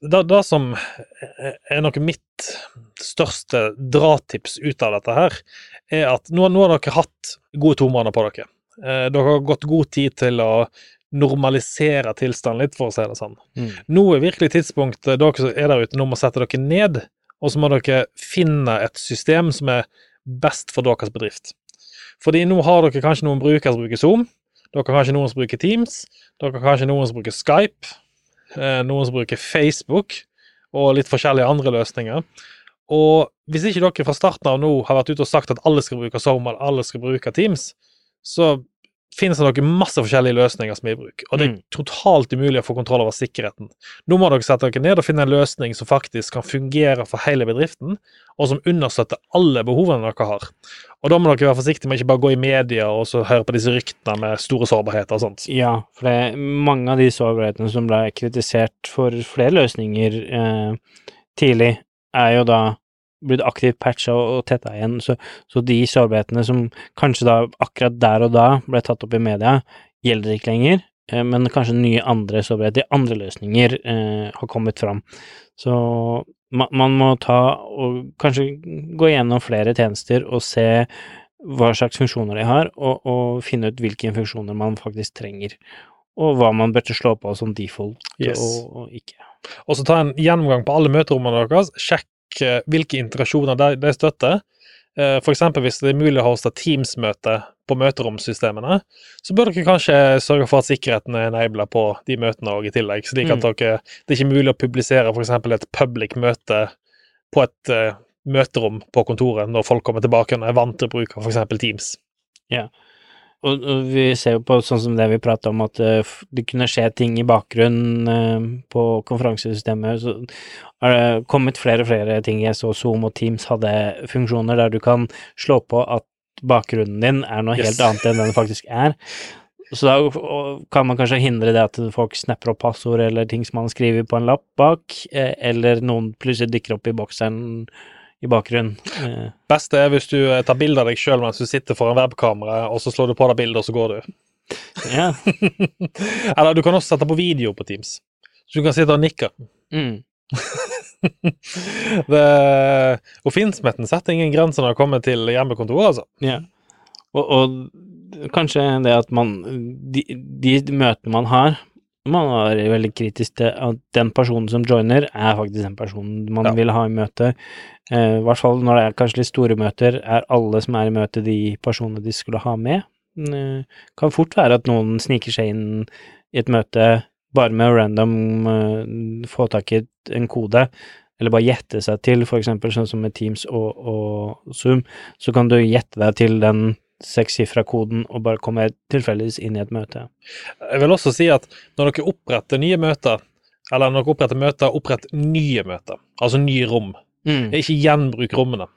det, 0.00 0.40
som 0.46 0.72
er 0.74 1.84
noe 1.84 2.02
mitt 2.02 2.48
største 3.00 3.70
dratips 3.76 4.58
ut 4.62 4.82
av 4.84 4.98
dette 4.98 5.16
her, 5.16 5.38
er 5.92 6.10
at 6.12 6.30
nå, 6.34 6.48
nå 6.52 6.66
har 6.66 6.76
dere 6.76 6.96
hatt 6.98 7.36
gode 7.56 7.80
to 7.82 7.88
måneder 7.92 8.14
på 8.14 8.26
dere. 8.28 8.48
Eh, 8.82 9.06
Dere 9.14 9.36
har 9.36 9.44
gått 9.46 9.66
god 9.70 9.90
tid 9.94 10.16
til 10.18 10.40
å 10.42 10.66
normalisere 11.14 12.10
tilstanden 12.18 12.64
litt, 12.64 12.74
for 12.74 12.90
å 12.90 12.94
si 12.94 13.04
det 13.06 13.18
sånn. 13.18 13.36
Mm. 13.58 13.68
Nå 13.94 14.04
er 14.16 14.24
virkelig 14.24 14.50
tidspunktet 14.56 15.20
dere 15.22 15.38
som 15.38 15.52
er 15.52 15.70
der 15.70 15.84
ute, 15.84 15.98
nå 15.98 16.08
må 16.10 16.18
sette 16.18 16.42
dere 16.42 16.58
ned, 16.62 17.04
og 17.38 17.52
så 17.52 17.60
må 17.62 17.70
dere 17.70 18.06
finne 18.18 18.80
et 18.82 18.98
system 18.98 19.52
som 19.54 19.70
er 19.70 19.86
best 20.24 20.74
for 20.74 20.86
deres 20.86 21.12
bedrift. 21.14 21.54
Fordi 22.24 22.42
nå 22.48 22.58
har 22.66 22.86
dere 22.86 23.04
kanskje 23.04 23.28
noen 23.28 23.42
brukere 23.42 23.74
som 23.74 23.84
bruker 23.84 24.00
Zoom, 24.00 24.26
dere 24.72 24.82
har 24.88 24.98
kanskje 24.98 25.14
noen 25.14 25.30
som 25.30 25.42
bruker 25.42 25.60
Teams, 25.62 26.00
dere 26.42 26.56
har 26.56 26.66
kanskje 26.72 26.90
noen 26.90 27.06
som 27.06 27.20
bruker 27.20 27.36
Skype, 27.36 27.94
noen 28.56 29.08
som 29.08 29.14
bruker 29.16 29.40
Facebook, 29.40 30.18
og 30.74 30.96
litt 30.98 31.10
forskjellige 31.10 31.46
andre 31.46 31.72
løsninger. 31.76 32.24
Og 32.92 33.30
hvis 33.50 33.64
ikke 33.68 33.82
dere 33.84 34.06
fra 34.06 34.16
starten 34.16 34.50
av 34.50 34.58
nå 34.60 34.70
har 34.88 34.98
vært 34.98 35.14
ute 35.14 35.24
og 35.24 35.30
sagt 35.30 35.52
at 35.54 35.62
alle 35.68 35.82
skal 35.84 36.00
bruke 36.02 36.20
Zoom, 36.20 36.48
alle 36.52 36.84
skal 36.84 37.02
bruke 37.02 37.32
Teams, 37.34 37.72
så 38.24 38.56
finnes 39.14 39.38
det 39.38 39.46
noen 39.46 39.68
masse 39.78 40.00
forskjellige 40.02 40.34
løsninger 40.34 40.74
som 40.76 40.88
er 40.88 40.96
i 40.96 40.98
bruk, 40.98 41.22
og 41.30 41.38
det 41.38 41.44
er 41.46 41.52
Mm. 41.54 41.62
totalt 41.70 42.32
umulig 42.34 42.58
å 42.60 42.66
få 42.66 42.74
kontroll 42.74 43.00
over 43.04 43.12
sikkerheten. 43.14 43.70
Nå 44.10 44.18
må 44.18 44.28
dere 44.30 44.42
sette 44.42 44.66
dere 44.70 44.82
ned 44.82 44.98
og 44.98 45.04
finne 45.06 45.22
en 45.22 45.30
løsning 45.30 45.74
som 45.74 45.86
faktisk 45.86 46.32
kan 46.32 46.42
fungere 46.42 47.06
for 47.06 47.18
hele 47.18 47.46
bedriften, 47.46 47.98
og 48.38 48.48
som 48.48 48.60
understøtter 48.66 49.16
alle 49.34 49.62
behovene 49.62 50.02
dere 50.10 50.26
har. 50.26 50.48
Og 51.04 51.10
da 51.10 51.18
må 51.18 51.36
dere 51.36 51.54
være 51.54 51.60
forsiktige 51.62 51.86
med 51.88 52.00
ikke 52.00 52.10
bare 52.10 52.24
gå 52.24 52.32
i 52.32 52.40
media 52.42 52.88
og 52.90 53.06
så 53.06 53.24
høre 53.24 53.44
på 53.44 53.54
disse 53.54 53.70
ryktene 53.70 54.18
med 54.18 54.38
store 54.42 54.66
sårbarheter 54.66 55.12
og 55.14 55.20
sånt. 55.20 55.46
Ja, 55.48 55.82
for 55.94 56.08
det 56.08 56.14
er 56.34 56.36
mange 56.36 56.90
av 56.90 56.98
de 56.98 57.06
sårbarhetene 57.10 57.70
som 57.70 57.86
ble 57.86 58.10
kritisert 58.10 58.72
for 58.90 59.10
flere 59.10 59.54
løsninger 59.54 60.18
eh, 60.32 60.76
tidlig, 61.38 61.78
er 62.14 62.36
jo 62.38 62.44
da 62.44 62.76
blitt 63.26 63.44
aktivt 63.44 63.80
patcha 63.82 64.14
og, 64.14 64.38
og 64.38 64.46
tetta 64.50 64.74
igjen, 64.76 64.98
så, 65.04 65.16
så 65.50 65.62
de 65.64 65.80
sårbarhetene 65.90 66.44
som 66.46 66.66
kanskje 67.00 67.28
da 67.28 67.38
akkurat 67.64 67.98
der 68.02 68.26
og 68.28 68.34
da 68.36 68.48
ble 68.66 68.82
tatt 68.84 69.04
opp 69.06 69.16
i 69.16 69.22
media, 69.22 69.58
gjelder 70.04 70.36
ikke 70.36 70.52
lenger, 70.52 70.84
eh, 71.12 71.24
men 71.26 71.50
kanskje 71.52 71.76
nye 71.78 72.04
andre 72.14 72.44
sårbarheter, 72.46 72.88
andre 72.94 73.18
løsninger, 73.24 73.78
eh, 73.82 74.30
har 74.36 74.50
kommet 74.50 74.82
fram. 74.84 75.02
Så 75.60 75.74
man, 76.54 76.70
man 76.72 76.96
må 77.00 77.10
ta 77.22 77.40
og 77.56 78.00
kanskje 78.22 78.48
gå 78.98 79.10
gjennom 79.12 79.42
flere 79.42 79.74
tjenester 79.76 80.26
og 80.28 80.44
se 80.44 80.66
hva 81.44 81.74
slags 81.76 81.98
funksjoner 82.00 82.40
de 82.40 82.46
har, 82.48 82.70
og, 82.76 83.04
og 83.04 83.42
finne 83.44 83.68
ut 83.72 83.82
hvilke 83.82 84.14
funksjoner 84.16 84.56
man 84.56 84.78
faktisk 84.80 85.18
trenger, 85.20 85.56
og 86.16 86.38
hva 86.38 86.52
man 86.56 86.72
burde 86.72 86.94
slå 86.96 87.16
på 87.20 87.34
som 87.36 87.52
default 87.56 88.00
Yes. 88.22 88.38
og, 88.38 88.84
og 88.84 88.96
ikke. 88.96 89.18
Og 89.68 89.76
så 89.76 89.84
ta 89.84 90.00
en 90.00 90.14
gjennomgang 90.16 90.64
på 90.64 90.76
alle 90.78 90.92
møterommene 90.92 91.44
deres. 91.50 91.72
Sjekk 91.80 92.06
hvilke 92.70 92.98
integrasjoner 93.00 93.58
de, 93.60 93.70
de 93.82 93.92
støtter. 93.94 94.40
F.eks. 94.94 95.24
For 95.26 95.32
eksempel 95.34 95.64
hvis 95.64 95.80
det 95.82 95.90
er 95.90 95.98
mulig 95.98 96.20
å 96.22 96.28
hoste 96.28 96.52
Teams-møte 96.54 97.40
på 97.66 97.74
møteromsystemene, 97.80 98.76
så 99.24 99.34
bør 99.34 99.50
dere 99.50 99.64
kanskje 99.66 99.96
sørge 100.22 100.46
for 100.46 100.62
at 100.62 100.68
sikkerheten 100.68 101.16
er 101.18 101.30
enabla 101.32 101.66
på 101.66 101.82
de 102.06 102.18
møtene 102.20 102.52
òg, 102.52 102.68
i 102.68 102.74
tillegg, 102.74 103.08
slik 103.08 103.32
at 103.32 103.40
Mm. 103.40 103.56
dere, 103.58 103.80
det 104.06 104.14
er 104.14 104.20
ikke 104.20 104.30
mulig 104.30 104.52
å 104.52 104.58
publisere 104.60 105.10
f.eks. 105.10 105.30
et 105.30 105.66
public 105.72 106.14
møte 106.14 106.60
på 107.34 107.42
et 107.42 107.72
uh, 107.74 107.96
møterom 108.24 108.82
på 108.92 109.04
kontoret 109.08 109.50
når 109.50 109.66
folk 109.66 109.82
kommer 109.82 110.00
tilbake 110.04 110.38
og 110.38 110.46
er 110.46 110.52
vant 110.56 110.78
til 110.78 110.86
å 110.86 110.94
bruke 110.94 111.18
f.eks. 111.18 111.58
Teams. 111.58 111.96
Og, 113.44 113.60
og 113.60 113.82
vi 113.92 114.06
ser 114.16 114.38
jo 114.38 114.44
på 114.46 114.56
sånn 114.64 114.80
som 114.80 114.94
det 114.96 115.06
vi 115.12 115.20
pratet 115.22 115.50
om, 115.50 115.60
at 115.66 115.80
eh, 115.82 116.14
det 116.32 116.46
kunne 116.48 116.68
skje 116.70 116.86
ting 116.96 117.18
i 117.20 117.26
bakgrunnen 117.28 118.08
eh, 118.08 118.46
på 118.72 118.84
konferansesystemet, 119.08 120.00
så 120.00 120.16
har 120.84 120.94
det 120.96 121.28
kommet 121.32 121.60
flere 121.60 121.84
og 121.84 121.90
flere 121.90 122.18
ting. 122.24 122.40
Jeg 122.44 122.56
så 122.56 122.72
Zoom 122.76 123.04
og 123.04 123.14
Teams 123.18 123.46
hadde 123.50 123.72
funksjoner 124.10 124.60
der 124.60 124.72
du 124.72 124.80
kan 124.82 125.08
slå 125.36 125.60
på 125.60 125.84
at 125.84 126.06
bakgrunnen 126.44 127.00
din 127.04 127.22
er 127.24 127.44
noe 127.46 127.56
Yes. 127.58 127.74
helt 127.74 127.84
annet 127.86 128.06
enn 128.10 128.22
den 128.24 128.36
faktisk 128.36 128.66
er. 128.68 128.96
Så 129.74 129.88
da 129.88 129.96
kan 130.72 130.86
man 130.86 130.98
kanskje 130.98 131.22
hindre 131.22 131.52
det 131.54 131.62
at 131.62 131.78
folk 131.94 132.16
snapper 132.18 132.52
opp 132.52 132.60
passord 132.62 133.00
eller 133.00 133.26
ting 133.28 133.44
som 133.46 133.62
man 133.62 133.70
skriver 133.72 134.04
på 134.06 134.18
en 134.18 134.28
lapp 134.28 134.44
bak, 134.60 134.82
eh, 135.12 135.34
eller 135.40 135.80
noen 135.80 136.12
plutselig 136.20 136.52
dykker 136.52 136.76
opp 136.76 136.88
i 136.90 136.96
bokseren 136.96 137.66
i 138.24 138.30
bakgrunnen. 138.30 138.76
Eh, 139.04 139.26
Beste 139.50 139.80
er 139.80 139.92
hvis 139.92 140.08
du 140.08 140.18
eh, 140.22 140.42
tar 140.46 140.56
bilde 140.60 140.80
av 140.80 140.88
deg 140.88 141.00
sjøl 141.00 141.20
mens 141.22 141.40
du 141.40 141.46
sitter 141.48 141.76
foran 141.78 141.98
webkamera, 141.98 142.64
og 142.72 142.80
så 142.82 142.92
slår 142.94 143.12
du 143.12 143.18
på 143.18 143.28
deg 143.30 143.38
bildet, 143.42 143.60
og 143.60 143.66
så 143.68 143.76
går 143.76 143.94
du. 143.94 144.14
ja. 144.94 145.10
Eller 146.36 146.56
du 146.56 146.62
kan 146.64 146.76
også 146.76 146.94
sette 146.94 147.08
på 147.08 147.18
video 147.18 147.54
på 147.56 147.66
Teams, 147.68 147.98
så 148.48 148.60
du 148.60 148.66
kan 148.66 148.76
sitte 148.76 148.96
og 148.96 149.02
nikke. 149.04 149.30
Mm. 149.74 150.02
det, 152.12 152.24
og 153.24 153.34
Finnsmetten 153.34 153.88
setter 153.88 154.16
ingen 154.16 154.32
grenser 154.32 154.64
når 154.64 154.72
det 154.72 154.80
kommer 154.80 155.04
til 155.04 155.28
hjemmekontor, 155.28 155.84
altså. 155.90 156.08
Ja. 156.24 156.40
Og, 157.14 157.24
og 157.28 158.30
kanskje 158.34 158.64
det 158.84 158.96
at 158.96 159.12
man 159.14 159.36
de, 159.92 160.02
de 160.16 160.58
møtene 160.72 161.12
man 161.12 161.28
har 161.30 161.60
Man 162.06 162.28
er 162.50 162.58
veldig 162.68 162.90
kritisk 162.92 163.38
til 163.40 163.48
at 163.48 163.78
den 163.96 164.10
personen 164.12 164.48
som 164.52 164.64
joiner, 164.68 165.06
er 165.14 165.36
faktisk 165.38 165.62
den 165.64 165.76
personen 165.76 166.26
man 166.30 166.44
Ja. 166.44 166.52
vil 166.52 166.70
ha 166.70 166.84
i 166.84 166.92
møte. 166.92 167.34
Eh, 167.90 168.18
I 168.18 168.22
hvert 168.22 168.38
fall 168.38 168.60
når 168.60 168.76
det 168.76 168.84
er 168.84 168.92
kanskje 168.98 169.16
litt 169.18 169.30
store 169.32 169.56
møter, 169.56 170.00
er 170.04 170.24
alle 170.28 170.60
som 170.60 170.74
er 170.76 170.86
i 170.86 170.90
møte, 170.90 171.22
de 171.24 171.56
personene 171.62 172.02
de 172.04 172.12
skulle 172.12 172.38
ha 172.44 172.56
med. 172.56 172.82
Eh, 173.18 173.62
kan 173.96 174.10
fort 174.10 174.36
være 174.36 174.54
at 174.54 174.64
noen 174.66 174.98
sniker 175.00 175.32
seg 175.32 175.48
inn 175.48 175.86
i 176.34 176.38
et 176.38 176.48
møte 176.48 177.04
bare 177.34 177.50
med 177.50 177.70
å 177.72 177.76
random 177.76 178.46
eh, 178.46 179.26
få 179.26 179.48
tak 179.48 179.72
i 179.72 179.86
en 180.12 180.28
kode, 180.28 180.68
eller 181.20 181.30
bare 181.30 181.46
gjette 181.46 181.80
seg 181.82 182.02
til, 182.02 182.26
for 182.26 182.38
eksempel 182.38 182.70
sånn 182.70 182.86
som 182.88 183.00
med 183.00 183.14
Teams 183.14 183.46
og, 183.46 183.78
og 183.78 184.54
Zoom, 184.54 184.84
så 185.18 185.32
kan 185.32 185.48
du 185.48 185.56
gjette 185.56 185.98
deg 185.98 186.14
til 186.16 186.40
den 186.42 186.76
sekssifra 187.08 187.64
koden 187.68 188.04
og 188.08 188.24
bare 188.26 188.40
komme 188.42 188.68
tilfeldigvis 188.92 189.40
inn 189.42 189.58
i 189.58 189.62
et 189.62 189.72
møte. 189.74 190.06
Jeg 190.70 190.82
vil 190.82 190.94
også 190.94 191.12
si 191.14 191.28
at 191.32 191.46
når 191.78 191.90
dere 191.92 192.08
oppretter 192.12 192.60
nye 192.62 192.78
møter, 192.80 193.22
eller 193.72 193.90
når 193.90 194.02
dere 194.04 194.14
oppretter 194.14 194.40
møter, 194.40 194.78
opprett 194.78 195.08
nye 195.12 195.64
møter, 195.66 196.00
altså 196.20 196.40
nye 196.42 196.68
rom. 196.70 196.92
Mm. 197.28 197.52
Ikke 197.56 197.76
gjenbruk 197.80 198.36
rommene. 198.36 198.68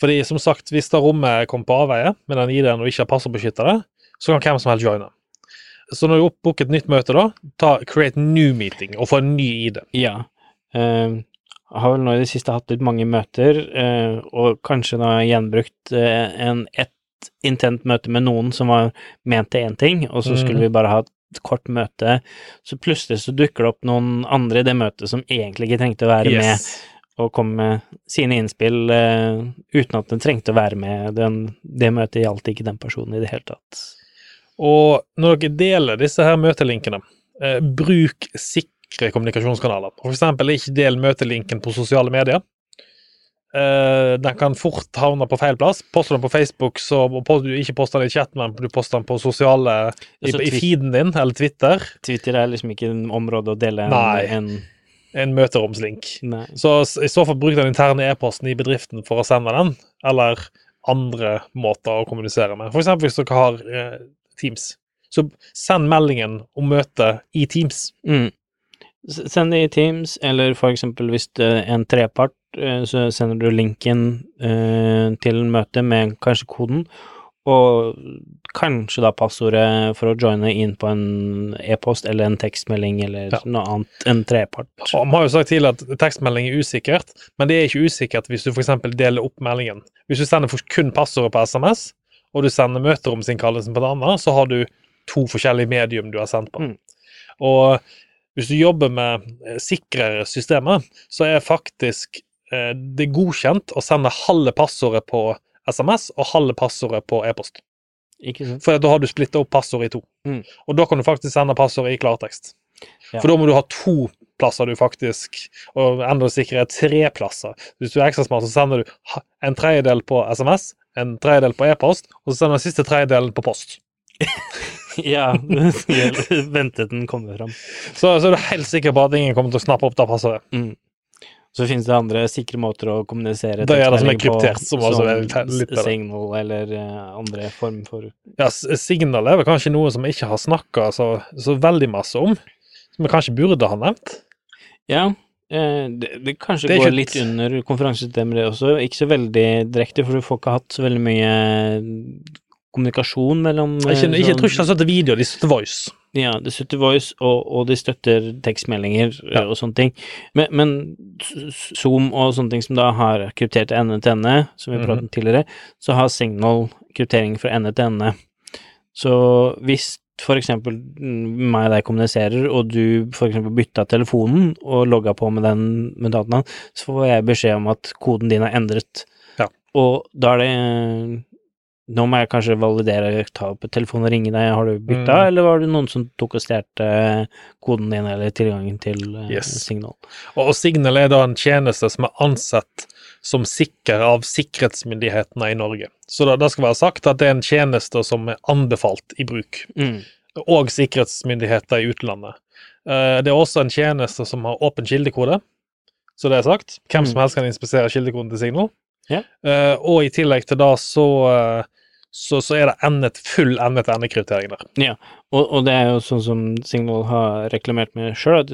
Fordi 0.00 0.18
som 0.26 0.38
sagt, 0.42 0.72
hvis 0.74 0.90
da 0.92 1.00
rommet 1.02 1.48
kommer 1.50 1.68
på 1.68 1.78
avveie 1.84 2.12
med 2.28 2.40
den 2.40 2.52
ID-en 2.56 2.82
og 2.82 2.90
ikke 2.90 3.04
har 3.04 3.10
passordbeskyttere, 3.10 3.80
så 4.20 4.36
kan 4.36 4.54
hvem 4.54 4.62
som 4.62 4.72
helst 4.72 4.86
joine. 4.86 5.08
Så 5.94 6.06
når 6.06 6.20
du 6.20 6.36
booker 6.44 6.68
et 6.68 6.74
nytt 6.74 6.90
møte, 6.90 7.14
da, 7.16 7.30
ta 7.58 7.72
create 7.88 8.20
new 8.20 8.54
meeting 8.54 8.94
og 8.96 9.10
få 9.10 9.20
en 9.22 9.34
ny 9.36 9.48
ID. 9.70 9.80
Ja. 9.96 10.20
Uh, 10.76 11.18
har 11.70 11.94
vel 11.94 12.04
nå 12.04 12.14
i 12.14 12.22
det 12.22 12.30
siste 12.30 12.54
hatt 12.54 12.70
litt 12.70 12.82
mange 12.84 13.06
møter, 13.10 13.58
uh, 13.74 14.20
og 14.30 14.60
kanskje 14.66 15.00
da 15.02 15.16
gjenbrukt 15.26 15.94
uh, 15.94 16.30
en, 16.46 16.64
et 17.20 17.30
intent 17.46 17.84
møte 17.88 18.12
med 18.12 18.24
noen 18.26 18.52
som 18.56 18.70
var 18.72 18.92
ment 19.28 19.50
til 19.52 19.66
én 19.68 19.76
ting, 19.78 20.06
og 20.10 20.24
så 20.24 20.36
skulle 20.38 20.60
mm. 20.60 20.66
vi 20.66 20.74
bare 20.76 20.92
ha 20.92 21.02
et 21.04 21.42
kort 21.46 21.68
møte, 21.70 22.18
så 22.66 22.78
plutselig 22.80 23.20
så 23.24 23.34
dukker 23.36 23.64
det 23.64 23.72
opp 23.74 23.86
noen 23.86 24.24
andre 24.26 24.62
i 24.62 24.66
det 24.66 24.74
møtet 24.78 25.10
som 25.12 25.22
egentlig 25.28 25.68
ikke 25.68 25.80
trengte 25.84 26.08
å 26.08 26.10
være 26.10 26.34
med, 26.40 26.66
og 27.20 27.32
komme 27.36 27.56
med 27.60 28.00
sine 28.10 28.38
innspill 28.40 28.90
uh, 28.90 29.42
uten 29.76 29.98
at 29.98 30.10
den 30.10 30.22
trengte 30.22 30.54
å 30.54 30.56
være 30.56 30.78
med. 30.80 31.14
Den, 31.18 31.40
det 31.62 31.90
møtet 31.94 32.24
gjaldt 32.24 32.48
ikke 32.48 32.66
den 32.66 32.80
personen 32.80 33.18
i 33.18 33.22
det 33.22 33.30
hele 33.32 33.44
tatt. 33.52 33.82
Og 34.60 35.04
når 35.20 35.40
dere 35.42 35.58
deler 35.60 36.00
disse 36.00 36.24
her 36.24 36.38
møtelinkene, 36.40 37.02
uh, 37.44 37.58
bruk 37.60 38.30
sikre 38.32 39.12
kommunikasjonskanaler. 39.12 39.92
For 40.00 40.14
eksempel 40.14 40.54
ikke 40.56 40.74
del 40.80 40.96
møtelinken 41.02 41.60
på 41.60 41.74
sosiale 41.76 42.12
medier. 42.14 42.40
Eh, 43.50 44.12
den 44.22 44.36
kan 44.38 44.54
fort 44.54 44.94
havne 45.00 45.26
på 45.26 45.38
feil 45.40 45.56
plass. 45.58 45.80
Poster 45.94 46.14
den 46.14 46.22
på 46.22 46.30
Facebook, 46.30 46.78
så 46.78 47.02
post, 47.26 47.46
du 47.46 47.54
ikke 47.56 47.74
poster 47.80 48.02
den 48.02 48.10
i 48.10 48.14
chatten, 48.14 48.38
men 48.38 48.54
du 48.54 48.68
poster 48.70 49.00
den 49.00 49.08
på 49.08 49.18
sosiale 49.18 49.76
i, 49.90 50.30
Altså, 50.30 50.42
i 50.44 50.52
feeden 50.54 50.94
din, 50.94 51.10
eller 51.10 51.34
Twitter. 51.34 51.82
Twitter 52.06 52.38
er 52.38 52.52
liksom 52.52 52.70
ikke 52.74 52.92
en 52.92 53.08
område 53.14 53.56
å 53.56 53.58
dele 53.58 53.88
en, 53.88 53.96
Nei. 53.96 54.26
en 54.30 54.52
En 55.10 55.32
møteromslink. 55.34 56.06
Nei. 56.22 56.44
Så 56.54 56.76
i 57.02 57.08
så 57.10 57.24
fall 57.26 57.34
bruk 57.42 57.56
den 57.58 57.72
interne 57.72 58.04
e-posten 58.12 58.46
i 58.46 58.54
bedriften 58.54 59.02
for 59.02 59.18
å 59.18 59.26
sende 59.26 59.50
den, 59.56 59.72
eller 60.06 60.38
andre 60.86 61.40
måter 61.58 61.98
å 61.98 62.06
kommunisere 62.06 62.54
med. 62.54 62.70
Eksempel 62.70 63.08
hvis 63.08 63.18
dere 63.18 63.40
har 63.40 63.58
eh, 63.66 63.96
Teams. 64.38 64.76
Så 65.10 65.26
send 65.58 65.90
meldingen 65.90 66.44
om 66.54 66.70
møtet 66.70 67.24
i 67.34 67.48
Teams. 67.50 67.88
Mm. 68.06 68.30
Send 69.10 69.50
det 69.50 69.64
i 69.64 69.72
Teams, 69.74 70.14
eller 70.22 70.54
eksempel 70.54 71.10
hvis 71.10 71.26
det 71.34 71.48
er 71.48 71.74
en 71.74 71.88
trepart, 71.90 72.36
så 72.56 73.06
sender 73.14 73.38
du 73.38 73.50
linken 73.54 74.04
eh, 74.42 75.14
til 75.22 75.44
møtet 75.50 75.84
med 75.86 76.16
kanskje 76.24 76.48
koden, 76.50 76.84
og 77.48 77.96
kanskje 78.54 79.02
da 79.04 79.12
passordet 79.16 79.96
for 79.96 80.10
å 80.10 80.16
joine 80.18 80.50
inn 80.52 80.74
på 80.78 80.90
en 80.90 81.54
e-post 81.62 82.04
eller 82.06 82.26
en 82.26 82.36
tekstmelding 82.40 82.98
eller 83.06 83.30
Ja. 83.32 83.40
noe 83.46 83.62
annet 83.64 84.06
enn 84.10 84.24
trepart. 84.28 84.68
Og 84.92 85.06
Vi 85.06 85.16
har 85.16 85.22
jo 85.22 85.32
sagt 85.32 85.48
tidligere 85.48 85.78
at 85.92 85.98
tekstmelding 85.98 86.48
er 86.48 86.58
usikkert, 86.60 87.14
men 87.38 87.48
det 87.48 87.56
er 87.56 87.68
ikke 87.68 87.86
usikkert 87.86 88.28
hvis 88.28 88.44
du 88.44 88.50
f.eks. 88.52 88.68
deler 88.94 89.24
opp 89.24 89.40
meldingen. 89.40 89.80
Hvis 90.08 90.18
du 90.18 90.26
sender 90.26 90.48
kun 90.68 90.92
passordet 90.92 91.32
på 91.32 91.42
SMS, 91.46 91.92
og 92.34 92.42
du 92.44 92.50
sender 92.50 92.80
møteromsinnkallelsen 92.84 93.74
på 93.74 93.80
det 93.80 93.88
andre, 93.90 94.18
så 94.18 94.34
har 94.36 94.46
du 94.46 94.64
to 95.06 95.26
forskjellige 95.26 95.68
medium 95.68 96.10
du 96.12 96.18
har 96.18 96.26
sendt 96.30 96.52
på. 96.52 96.60
Mm. 96.60 96.76
Og 97.40 97.80
hvis 98.36 98.48
du 98.48 98.54
jobber 98.54 98.90
med 98.92 99.24
eh, 99.46 99.56
sikrere 99.58 100.26
systemer, 100.28 100.84
så 101.08 101.24
er 101.24 101.40
faktisk 101.40 102.20
eh, 102.54 102.70
er 102.74 103.12
godkjent 103.14 103.74
å 103.76 103.82
sende 103.84 104.12
halve 104.26 104.54
passordet 104.56 105.06
på 105.10 105.24
SMS 105.70 106.10
og 106.16 106.30
halve 106.32 106.56
passordet 106.58 107.04
på 107.10 107.22
e-post. 107.28 107.62
For 108.60 108.76
da 108.76 108.90
har 108.92 109.00
du 109.00 109.08
splitta 109.08 109.40
opp 109.40 109.52
passordet 109.54 109.90
i 109.90 109.92
to. 109.94 110.02
Mm. 110.28 110.40
Og 110.68 110.76
da 110.76 110.86
kan 110.88 111.00
du 111.00 111.06
faktisk 111.06 111.32
sende 111.32 111.56
passordet 111.56 111.94
i 111.96 112.00
klartekst. 112.00 112.54
Ja. 113.12 113.20
For 113.20 113.28
da 113.30 113.36
må 113.36 113.48
du 113.48 113.54
ha 113.56 113.62
to 113.72 114.08
plasser 114.40 114.64
du 114.64 114.72
faktisk 114.78 115.36
Og 115.76 116.00
enda 116.00 116.30
sikrere 116.32 116.68
tre 116.70 117.02
plasser. 117.12 117.52
Hvis 117.76 117.92
du 117.92 117.98
er 118.00 118.06
ekstra 118.06 118.24
smart, 118.24 118.46
så 118.46 118.52
sender 118.54 118.82
du 118.82 118.92
en 119.44 119.56
tredjedel 119.58 120.00
på 120.08 120.22
SMS, 120.32 120.72
en 121.00 121.16
tredjedel 121.20 121.52
på 121.56 121.68
e-post, 121.68 122.08
og 122.24 122.32
så 122.32 122.38
sender 122.38 122.56
du 122.56 122.58
den 122.60 122.64
siste 122.64 122.86
tredjedelen 122.88 123.34
på 123.36 123.46
post. 123.46 123.80
Ja, 125.06 125.30
vente 125.38 126.82
til 126.82 126.88
den 126.90 127.04
kommer 127.08 127.36
fram. 127.38 127.52
Så, 127.94 128.10
så 128.18 128.26
er 128.26 128.34
du 128.34 128.40
helt 128.48 128.66
sikker 128.66 128.92
på 128.92 129.04
at 129.06 129.14
ingen 129.16 129.36
kommer 129.36 129.52
til 129.54 129.60
å 129.60 129.62
snappe 129.62 129.86
opp 129.86 129.94
det 129.96 130.06
passordet. 130.10 130.42
Mm. 130.50 130.72
Så 131.56 131.66
finnes 131.66 131.82
det 131.88 131.94
andre 131.96 132.20
sikre 132.30 132.60
måter 132.62 132.86
å 132.92 132.98
kommunisere 133.10 133.64
Det 133.66 133.74
er 133.82 133.90
det 133.90 133.98
som 133.98 134.10
er 134.12 134.18
på, 134.18 134.22
kryptert, 134.22 134.60
som 134.62 134.84
også 134.86 135.06
er 135.10 135.24
litt- 135.50 135.72
det. 135.72 135.82
Signal 135.82 136.36
eller 136.38 136.74
eh, 136.78 137.00
andre 137.18 137.48
form 137.56 137.80
for 137.88 138.06
Ja, 138.38 138.46
Signal 138.50 139.26
er 139.26 139.40
vel 139.40 139.48
kanskje 139.48 139.72
noe 139.74 139.90
som 139.90 140.06
vi 140.06 140.12
ikke 140.14 140.28
har 140.30 140.38
snakka 140.38 140.90
så, 140.94 141.08
så 141.34 141.56
veldig 141.58 141.88
masse 141.90 142.20
om, 142.22 142.36
som 142.94 143.02
vi 143.06 143.10
kanskje 143.10 143.34
burde 143.34 143.66
ha 143.66 143.80
nevnt. 143.82 144.14
Ja, 144.90 145.08
eh, 145.50 145.88
det, 145.90 146.12
det 146.22 146.36
kanskje 146.38 146.70
Det 146.70 146.78
går 146.84 146.94
litt 146.94 147.16
under 147.18 147.58
konferansesystemet 147.66 148.38
det 148.38 148.46
også. 148.52 148.76
Ikke 148.86 149.02
så 149.02 149.10
veldig 149.10 149.48
direkte, 149.74 150.06
for 150.06 150.18
du 150.20 150.22
får 150.26 150.38
ikke 150.40 150.54
hatt 150.60 150.78
så 150.78 150.86
veldig 150.86 151.02
mye 151.02 151.34
kommunikasjon 152.72 153.40
mellom 153.42 153.78
Jeg, 153.82 153.96
kjenner, 154.04 154.18
jeg 154.22 154.36
tror 154.36 154.48
ikke 154.48 154.56
sånn- 154.60 154.66
de 154.68 154.74
støtter 154.74 154.86
video, 154.86 155.14
de 155.16 155.24
støtter 155.24 155.48
voice. 155.48 155.90
Ja, 156.14 156.32
de 156.42 156.50
støtter 156.50 156.78
voice, 156.78 157.14
og, 157.20 157.44
og 157.46 157.66
de 157.68 157.76
støtter 157.78 158.32
tekstmeldinger 158.42 159.12
eh, 159.24 159.34
Ja. 159.36 159.44
og 159.46 159.56
sånne 159.58 159.74
ting. 159.78 159.92
Men, 160.34 160.48
men 160.50 160.72
Zoom 161.76 162.12
og 162.12 162.34
sånne 162.34 162.50
ting 162.50 162.62
som 162.62 162.76
da 162.78 162.90
har 162.96 163.28
kryptert 163.38 163.70
ende 163.76 164.00
til 164.02 164.12
ende, 164.16 164.48
som 164.56 164.72
vi 164.74 164.78
Mhm. 164.80 164.86
pratet 164.86 165.02
om 165.02 165.08
tidligere, 165.08 165.44
så 165.80 165.94
har 165.94 166.08
Signal 166.08 166.68
kryptering 166.94 167.38
fra 167.38 167.50
ende 167.54 167.72
til 167.72 167.84
ende. 167.86 168.14
Så 168.94 169.56
hvis 169.62 169.98
for 170.20 170.36
eksempel 170.36 170.74
mm, 170.76 171.50
meg 171.50 171.70
og 171.70 171.72
deg 171.76 171.84
kommuniserer, 171.84 172.48
og 172.52 172.68
du 172.68 173.06
for 173.14 173.28
eksempel 173.30 173.54
bytta 173.56 173.86
telefonen 173.88 174.56
og 174.62 174.86
logga 174.90 175.14
på 175.16 175.30
med 175.32 175.42
den 175.44 175.94
med 175.96 176.12
dataen, 176.12 176.44
så 176.74 176.84
får 176.90 177.06
jeg 177.06 177.24
beskjed 177.24 177.56
om 177.56 177.68
at 177.68 177.92
koden 178.02 178.28
din 178.28 178.42
er 178.42 178.52
endret. 178.52 179.04
Ja. 179.38 179.46
Og 179.74 180.04
da 180.12 180.34
er 180.34 180.38
det 180.42 181.24
Nå 181.90 182.04
må 182.06 182.20
jeg 182.20 182.28
kanskje 182.30 182.54
validere, 182.60 183.24
ta 183.34 183.48
opp 183.50 183.64
telefonen 183.74 184.06
og 184.06 184.12
ringe 184.14 184.30
deg, 184.30 184.52
har 184.54 184.64
du 184.68 184.78
bytta, 184.78 185.16
Mm. 185.16 185.26
eller 185.26 185.42
var 185.42 185.58
det 185.58 185.68
noen 185.68 185.88
som 185.90 186.04
tok 186.16 186.36
og 186.38 186.40
stjal 186.44 186.62
eh, 186.78 187.24
koden 187.60 187.90
din 187.90 188.06
eller 188.06 188.30
tilgangen 188.30 188.78
til 188.80 189.00
eh, 189.16 189.30
Yes. 189.30 189.50
Signal? 189.64 189.96
Og, 190.36 190.52
Signal 190.54 190.96
er 190.96 191.08
da 191.08 191.22
en 191.24 191.34
tjeneste 191.34 191.90
som 191.90 192.04
er 192.06 192.10
ansett 192.20 192.86
som 193.22 193.42
sikker 193.44 194.00
av 194.00 194.22
sikkerhetsmyndighetene 194.22 195.50
i 195.50 195.54
Norge. 195.58 195.88
Så 196.08 196.24
da, 196.26 196.36
det 196.40 196.50
skal 196.52 196.64
være 196.68 196.78
sagt 196.78 197.06
at 197.10 197.18
det 197.20 197.26
er 197.28 197.34
en 197.36 197.42
tjeneste 197.44 198.04
som 198.06 198.28
er 198.32 198.38
anbefalt 198.48 199.14
i 199.18 199.24
bruk, 199.24 199.64
Mm. 199.76 200.02
og 200.46 200.70
sikkerhetsmyndigheter 200.70 201.82
i 201.82 201.90
utlandet. 201.92 202.34
Eh, 202.86 203.20
Det 203.22 203.28
er 203.28 203.36
også 203.36 203.60
en 203.60 203.68
tjeneste 203.70 204.24
som 204.26 204.44
har 204.44 204.56
åpen 204.62 204.86
kildekode, 204.86 205.40
så 206.16 206.28
det 206.28 206.38
er 206.38 206.42
sagt. 206.42 206.78
Hvem 206.88 207.06
som 207.06 207.14
Mm. 207.16 207.20
helst 207.22 207.34
kan 207.34 207.44
inspisere 207.44 207.88
kildekoden 207.90 208.30
til 208.30 208.38
Signal. 208.38 208.70
Yeah. 209.10 209.24
Uh, 209.44 209.76
Og 209.82 210.04
i 210.04 210.08
tillegg 210.08 210.44
til 210.46 210.56
det 210.56 210.78
så, 210.78 211.04
eh, 211.60 211.64
så, 212.10 212.40
så 212.42 212.56
er 212.58 212.66
det 212.70 212.76
endet, 212.82 213.18
full 213.22 213.56
ende-til-ende-kryptering 213.62 214.48
der. 214.50 214.96
Og, 215.32 215.44
og 215.52 215.64
det 215.64 215.72
er 215.74 215.90
jo 215.92 216.00
sånn 216.02 216.22
som 216.24 216.40
Signal 216.66 217.04
har 217.06 217.48
reklamert 217.52 217.94
med 217.94 218.16
sjøl, 218.18 218.40
at 218.40 218.50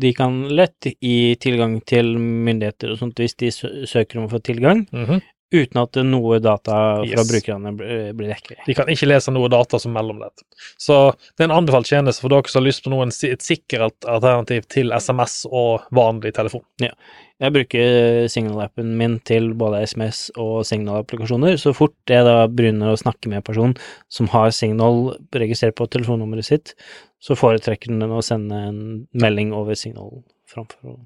de- 0.00 0.12
kan 0.16 0.48
lett 0.48 0.88
gi 1.04 1.34
tilgang 1.36 1.78
til 1.84 2.14
myndigheter 2.18 2.92
og 2.94 2.98
sånt 3.02 3.20
hvis 3.20 3.36
de 3.36 3.50
søker 3.86 4.18
om 4.22 4.28
å 4.28 4.32
få 4.32 4.40
tilgang, 4.42 4.86
Mhm. 4.92 5.20
Uten 5.54 5.80
at 5.80 5.96
noe 6.04 6.38
data 6.44 6.74
fra 7.00 7.06
Yes. 7.06 7.30
brukerne 7.30 7.72
blir 7.76 8.12
blir. 8.16 8.58
De 8.66 8.74
kan 8.76 8.90
ikke 8.92 9.08
lese 9.08 9.32
noe 9.32 9.48
data 9.48 9.78
som 9.80 9.94
mellomledd. 9.96 10.44
Så 10.76 11.14
det 11.36 11.44
er 11.44 11.50
en 11.50 11.56
anbefalt 11.62 11.88
tjeneste 11.88 12.20
for 12.20 12.28
dere 12.28 12.48
som 12.48 12.62
har 12.62 12.68
lyst 12.68 12.84
på 12.84 12.92
noen, 12.92 13.08
et 13.08 13.44
sikkert 13.44 14.04
alternativ 14.04 14.68
til 14.68 14.92
SMS 14.92 15.46
og 15.50 15.86
vanlig 15.94 16.34
telefon. 16.36 16.64
Ja. 16.80 16.92
Jeg 17.38 17.54
bruker 17.54 18.26
Signal-appen 18.28 18.96
min 18.98 19.20
til 19.20 19.52
både 19.54 19.84
SMS 19.86 20.30
og 20.36 20.64
Signal-applikasjoner. 20.66 21.54
Så 21.56 21.72
fort 21.76 21.94
jeg 22.10 22.26
da 22.26 22.48
begynner 22.50 22.92
å 22.92 22.98
snakke 22.98 23.30
med 23.30 23.40
en 23.40 23.46
person 23.46 23.76
som 24.10 24.26
har 24.34 24.50
Signal 24.50 25.14
registrert 25.32 25.76
på 25.78 25.86
telefonnummeret 25.86 26.44
sitt, 26.44 26.74
så 27.22 27.38
foretrekker 27.38 27.94
den 27.94 28.02
å 28.10 28.22
sende 28.22 28.58
en 28.68 28.82
melding 29.14 29.54
over 29.54 29.78
Signal 29.78 30.24
framfor 30.50 30.96
å 30.96 30.98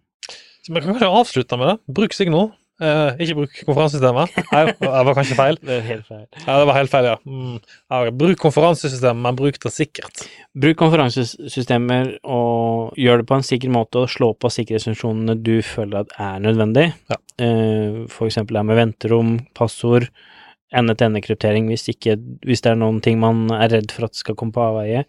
Så 0.63 0.73
vi 0.73 0.81
kan 0.81 0.95
kanskje 0.95 1.11
avslutte 1.11 1.59
med 1.59 1.69
det. 1.69 1.77
Bruk 1.93 2.13
Signal. 2.15 2.53
Eh, 2.83 3.21
ikke 3.23 3.37
bruk 3.39 3.59
konferansesystemet. 3.69 4.33
Nei, 4.51 4.63
det 4.75 4.91
var 4.91 5.15
kanskje 5.15 5.37
feil. 5.39 5.59
Det 5.63 5.77
var 5.77 5.85
helt 5.87 6.09
feil. 6.09 6.25
Ja, 6.43 6.57
det 6.59 6.67
var 6.67 6.79
helt 6.79 6.91
feil, 6.91 7.09
ja. 7.13 7.17
Mm. 7.23 7.59
ja 7.93 8.15
bruk 8.23 8.41
konferansesystemet, 8.43 9.23
men 9.23 9.39
bruk 9.39 9.61
det 9.63 9.73
sikkert. 9.75 10.25
Bruk 10.59 10.81
konferansesystemer 10.81 12.17
og 12.27 12.99
gjør 12.99 13.23
det 13.23 13.29
på 13.31 13.39
en 13.39 13.47
sikker 13.47 13.71
måte, 13.73 14.03
og 14.03 14.11
slå 14.11 14.33
på 14.35 14.51
sikkerhetsfunksjonene 14.57 15.39
du 15.39 15.61
føler 15.67 16.03
at 16.03 16.17
er 16.19 16.43
nødvendig. 16.43 16.89
Ja. 17.13 17.21
Uh, 17.43 18.03
for 18.13 18.29
eksempel 18.29 18.59
det 18.59 18.65
med 18.69 18.79
venterom, 18.81 19.31
passord, 19.59 20.05
ende-til-ende-kryptering 20.73 21.65
hvis, 21.69 21.85
hvis 21.93 22.63
det 22.65 22.71
er 22.71 22.79
noen 22.81 23.01
ting 23.05 23.19
man 23.21 23.37
er 23.55 23.69
redd 23.77 23.91
for 23.93 24.09
at 24.09 24.19
skal 24.19 24.37
komme 24.39 24.55
på 24.57 24.65
avveie. 24.65 25.03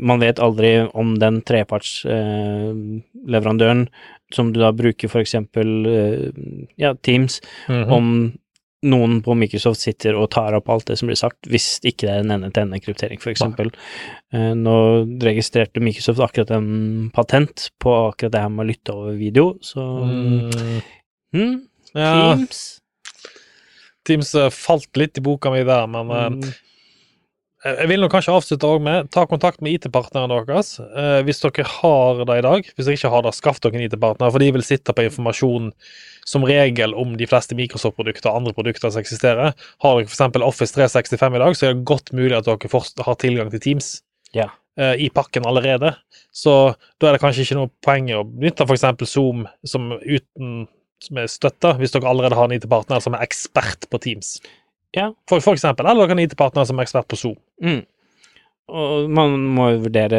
Man 0.00 0.22
vet 0.22 0.38
aldri 0.42 0.70
om 0.96 1.18
den 1.20 1.42
trepartsleverandøren 1.46 3.88
som 4.34 4.52
du 4.52 4.60
da 4.60 4.72
bruker 4.72 5.08
eksempel 5.22 5.86
eh, 5.86 6.30
ja, 6.78 6.94
Teams, 6.94 7.40
Mhm. 7.68 7.90
om 7.92 8.32
noen 8.82 9.18
på 9.22 9.34
Microsoft 9.36 9.80
sitter 9.82 10.14
og 10.16 10.30
tar 10.32 10.54
opp 10.56 10.70
alt 10.72 10.86
det 10.86 10.96
som 10.98 11.06
blir 11.10 11.18
sagt, 11.20 11.42
hvis 11.52 11.80
ikke 11.84 12.06
det 12.08 12.14
er 12.14 12.20
en 12.24 12.30
ende-til-ende-kryptering, 12.30 13.20
eksempel. 13.34 13.68
Eh, 14.32 14.54
Nå 14.56 15.04
registrerte 15.20 15.82
Microsoft 15.84 16.18
akkurat 16.24 16.50
en 16.56 17.10
patent 17.12 17.70
på 17.78 17.92
akkurat 18.08 18.32
det 18.32 18.40
her 18.40 18.48
med 18.48 18.64
å 18.64 18.70
lytte 18.70 18.94
over 18.94 19.18
video, 19.18 19.58
så 19.60 19.84
Mm. 20.06 20.82
hm, 21.34 21.66
Ja, 21.94 22.34
Teams 22.36 22.80
Teams 24.06 24.34
eh, 24.34 24.48
falt 24.48 24.96
litt 24.96 25.18
i 25.18 25.20
boka 25.20 25.50
mi 25.52 25.62
der, 25.62 25.86
men 25.86 26.08
mm, 26.08 26.54
Jeg 27.60 27.90
vil 27.90 28.00
nok 28.00 28.14
kanskje 28.14 28.32
avslutte 28.32 28.64
også 28.64 28.80
med 28.80 29.08
ta 29.12 29.26
kontakt 29.28 29.60
med 29.60 29.74
IT-partnerne 29.76 30.38
deres. 30.48 30.78
Eh, 30.80 31.18
hvis 31.26 31.42
dere 31.42 31.66
har 31.68 32.22
det 32.24 32.38
i 32.38 32.44
dag. 32.46 32.70
Hvis 32.72 32.86
dere 32.86 32.96
ikke 32.96 33.10
har 33.12 33.26
det, 33.26 33.34
skaff 33.36 33.60
dere 33.60 33.76
en 33.76 33.84
IT-partner, 33.84 34.32
for 34.32 34.40
de 34.40 34.48
vil 34.56 34.64
sitte 34.64 34.94
på 34.96 35.04
informasjon 35.04 35.66
som 36.24 36.46
regel 36.48 36.94
om 36.96 37.12
de 37.20 37.28
fleste 37.28 37.58
Microsoft-produkter 37.58 38.30
og 38.32 38.40
andre 38.40 38.54
produkter 38.56 38.88
som 38.88 39.02
eksisterer. 39.02 39.52
Har 39.84 39.98
dere 39.98 40.08
f.eks. 40.08 40.40
Office 40.40 40.72
365 40.78 41.36
i 41.36 41.42
dag, 41.44 41.58
så 41.58 41.68
er 41.68 41.76
det 41.76 41.84
godt 41.90 42.14
mulig 42.16 42.38
at 42.38 42.48
dere 42.48 42.82
har 43.04 43.20
tilgang 43.20 43.52
til 43.52 43.60
Teams 43.66 43.92
Ja. 44.32 44.48
eh, 44.80 44.96
i 44.96 45.10
pakken 45.12 45.44
allerede. 45.44 45.92
Så 46.32 46.74
da 46.96 47.10
er 47.10 47.18
det 47.18 47.20
kanskje 47.26 47.44
ikke 47.44 47.60
noe 47.60 47.72
poeng 47.84 48.08
å 48.16 48.24
benytte 48.24 48.64
f.eks. 48.64 48.88
Zoom 49.04 49.44
som 49.68 49.92
uten 50.00 50.68
som 51.00 51.16
er 51.16 51.28
støtta, 51.32 51.74
hvis 51.80 51.92
dere 51.94 52.08
allerede 52.08 52.36
har 52.36 52.48
en 52.48 52.56
IT-partner 52.56 53.00
som 53.00 53.14
er 53.16 53.24
ekspert 53.24 53.86
på 53.92 54.00
Teams. 54.04 54.38
Ja. 54.96 55.10
For, 55.30 55.40
for 55.44 55.54
eksempel, 55.54 55.86
eller 55.86 56.06
dere 56.08 56.16
en 56.18 56.24
IT-partner 56.24 56.66
som 56.66 56.78
er 56.80 56.86
ekspert 56.88 57.08
på 57.10 57.16
Zoom. 57.20 57.38
mm. 57.62 57.80
Og 58.70 59.08
man 59.10 59.32
må 59.50 59.64
jo 59.72 59.78
vurdere 59.82 60.18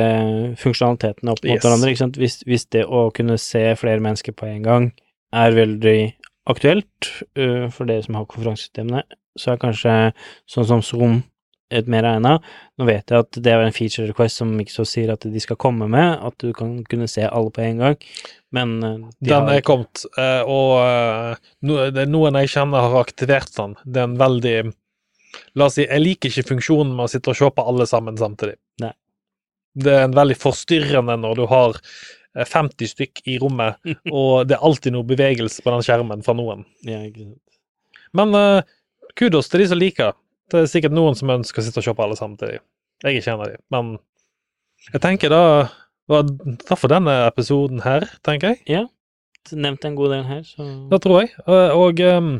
funksjonalitetene 0.59 1.31
opp 1.31 1.39
mot 1.39 1.53
Yes. 1.53 1.61
hverandre, 1.63 1.87
ikke 1.93 2.01
sant. 2.01 2.17
Hvis, 2.19 2.41
hvis 2.43 2.65
det 2.75 2.81
å 2.83 3.05
kunne 3.15 3.37
se 3.39 3.61
flere 3.79 4.03
mennesker 4.03 4.35
på 4.35 4.49
en 4.49 4.65
gang 4.65 4.87
er 5.31 5.55
veldig 5.55 6.13
aktuelt 6.51 7.11
uh, 7.39 7.69
for 7.71 7.87
dere 7.87 8.03
som 8.03 8.17
har 8.19 8.25
konferansesystemene, 8.27 9.05
så 9.39 9.53
er 9.53 9.61
kanskje 9.61 9.93
sånn 10.51 10.67
som 10.67 10.83
Zoom 10.83 11.21
et 11.71 11.87
mer 11.91 12.05
egna. 12.07 12.35
Nå 12.79 12.87
vet 12.87 13.11
jeg 13.11 13.25
at 13.25 13.39
det 13.43 13.53
er 13.53 13.63
en 13.65 13.75
feature 13.75 14.09
request 14.09 14.41
som 14.41 14.51
Microsoft 14.57 14.91
sier 14.93 15.13
at 15.13 15.25
de 15.27 15.43
skal 15.43 15.59
komme 15.61 15.87
med, 15.91 16.19
at 16.21 16.37
du 16.43 16.51
kan 16.57 16.79
kunne 16.89 17.09
se 17.11 17.25
alle 17.27 17.53
på 17.53 17.63
en 17.65 17.81
gang, 17.81 17.97
men 18.51 18.77
øh, 18.83 18.97
de 19.19 19.31
Den 19.31 19.49
har 19.49 19.59
er 19.61 19.65
kommet, 19.65 20.05
eh, 20.17 20.43
og 20.43 20.81
eh, 20.83 22.05
noen 22.09 22.39
jeg 22.41 22.53
kjenner 22.55 22.87
har 22.87 23.01
aktivert 23.01 23.53
den. 23.57 23.75
Det 23.85 24.03
er 24.03 24.09
en 24.09 24.19
veldig 24.19 24.55
La 25.55 25.67
oss 25.69 25.77
si, 25.77 25.85
jeg 25.85 26.03
liker 26.03 26.31
ikke 26.31 26.49
funksjonen 26.49 26.91
med 26.95 27.05
å 27.07 27.11
sitte 27.11 27.31
og 27.31 27.37
se 27.39 27.47
på 27.55 27.63
alle 27.67 27.85
sammen 27.87 28.17
samtidig. 28.19 28.57
Nei. 28.83 28.91
Det 29.79 29.93
er 29.93 30.09
en 30.09 30.15
veldig 30.17 30.35
forstyrrende 30.35 31.15
når 31.23 31.39
du 31.39 31.45
har 31.51 31.77
eh, 31.79 32.43
50 32.47 32.91
stykk 32.91 33.23
i 33.31 33.37
rommet, 33.39 33.79
og 34.17 34.49
det 34.49 34.57
er 34.57 34.67
alltid 34.67 34.95
noe 34.95 35.07
bevegelse 35.07 35.63
på 35.63 35.71
den 35.71 35.87
skjermen 35.87 36.25
fra 36.25 36.35
noen. 36.35 36.67
ja. 36.87 36.99
Men 38.17 38.35
uh, 38.35 38.59
kudos 39.15 39.47
til 39.47 39.63
de 39.63 39.69
som 39.71 39.79
liker 39.79 40.09
det. 40.11 40.17
Det 40.51 40.61
er 40.61 40.71
sikkert 40.71 40.95
noen 40.95 41.15
som 41.17 41.31
ønsker 41.31 41.61
å 41.61 41.65
sitte 41.65 41.83
og 41.83 41.97
på 41.97 42.03
alle 42.05 42.17
samtidig. 42.19 42.59
Jeg 43.01 43.09
er 43.15 43.19
ikke 43.21 43.33
en 43.33 43.43
av 43.43 43.51
de, 43.51 43.59
men 43.73 43.91
jeg 44.91 45.01
tenker 45.03 45.31
da 45.31 45.43
var 46.11 46.25
det 46.27 46.75
for 46.77 46.91
denne 46.91 47.13
episoden 47.29 47.83
her, 47.85 48.03
tenker 48.25 48.53
jeg. 48.55 48.63
Ja. 48.67 48.81
Nevnt 49.55 49.85
en 49.87 49.95
god 49.97 50.11
del 50.13 50.25
her, 50.27 50.41
så 50.45 50.65
Det 50.91 50.99
tror 51.01 51.21
jeg. 51.23 51.31
Eh, 51.47 51.71
Og 51.77 52.01
um, 52.03 52.31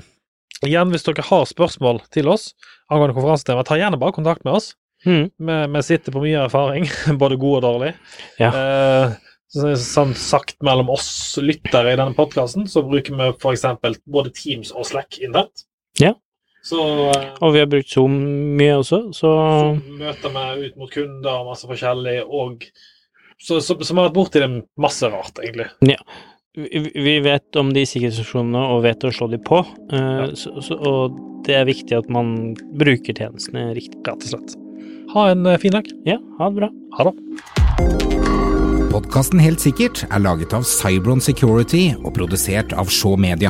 igjen, 0.68 0.92
hvis 0.94 1.06
dere 1.08 1.24
har 1.26 1.48
spørsmål 1.50 2.02
til 2.14 2.30
oss 2.30 2.52
angående 2.92 3.16
konferansetema, 3.16 3.64
ta 3.66 3.78
gjerne 3.80 4.00
bare 4.02 4.14
kontakt 4.18 4.44
med 4.46 4.60
oss. 4.60 4.74
mm. 5.06 5.32
Vi, 5.40 5.58
vi 5.74 5.82
sitter 5.88 6.14
på 6.14 6.22
mye 6.22 6.44
erfaring, 6.46 6.86
både 7.22 7.40
god 7.42 7.62
og 7.62 7.64
dårlig. 7.66 7.94
Ja. 8.42 8.52
Eh, 8.52 9.16
så, 9.52 9.72
sånn 9.76 10.14
sagt 10.16 10.60
mellom 10.64 10.92
oss 10.94 11.10
lyttere 11.42 11.94
i 11.94 11.98
denne 12.00 12.16
podkasten, 12.16 12.68
så 12.72 12.84
bruker 12.88 13.18
vi 13.18 13.32
f.eks. 13.34 13.66
både 14.06 14.32
Teams 14.36 14.72
og 14.72 14.86
Slack 14.88 15.18
internt. 15.24 15.66
Ja. 16.00 16.14
Så, 16.64 16.78
eh, 17.10 17.30
Og 17.42 17.54
vi 17.56 17.60
har 17.64 17.70
brukt 17.72 17.90
Zoom 17.90 18.18
mye 18.58 18.76
også, 18.78 19.00
så 19.18 19.30
så 19.34 19.98
møter 19.98 20.30
vi 20.36 20.68
ut 20.68 20.76
mot 20.78 20.92
kunder 20.94 21.40
og 21.40 21.48
masse 21.50 21.66
forskjellig, 21.70 22.20
og 22.28 22.68
så, 23.42 23.58
så, 23.60 23.74
så 23.82 23.94
vi 23.94 23.98
har 23.98 24.10
vært 24.12 24.18
borti 24.20 24.44
det 24.44 24.50
masse 24.78 25.10
rart, 25.10 25.42
egentlig. 25.42 25.72
vi 26.54 26.82
vi 26.94 27.16
vet 27.26 27.56
om 27.58 27.72
de 27.74 27.86
sikkerhetsfunksjonene 27.88 28.62
og 28.76 28.84
vet 28.84 29.02
å 29.08 29.14
slå 29.16 29.30
de 29.32 29.40
på, 29.42 29.64
eh, 29.92 29.98
Ja. 30.22 30.28
så, 30.38 30.54
så, 30.62 30.78
og 30.78 31.18
det 31.48 31.56
er 31.58 31.66
viktig 31.66 31.98
at 31.98 32.10
man 32.14 32.54
bruker 32.78 33.18
tjenestene 33.18 33.72
riktig. 33.74 33.98
Rett 34.06 34.22
og 34.22 34.30
slett. 34.36 34.54
Ha 35.16 35.32
en 35.32 35.46
eh, 35.50 35.58
fin 35.58 35.74
dag. 35.74 35.90
Ja, 36.06 36.20
ha 36.38 36.50
det 36.52 36.62
bra. 36.62 36.70
Ha 37.00 37.10
det. 37.10 37.16
Podkasten 38.92 39.40
Helt 39.42 39.64
sikkert 39.64 40.04
er 40.12 40.20
laget 40.22 40.54
av 40.54 40.66
Cybron 40.68 41.22
Security 41.24 41.96
og 42.04 42.14
produsert 42.14 42.74
av 42.78 42.92
Shaw 42.92 43.16
Media. 43.18 43.50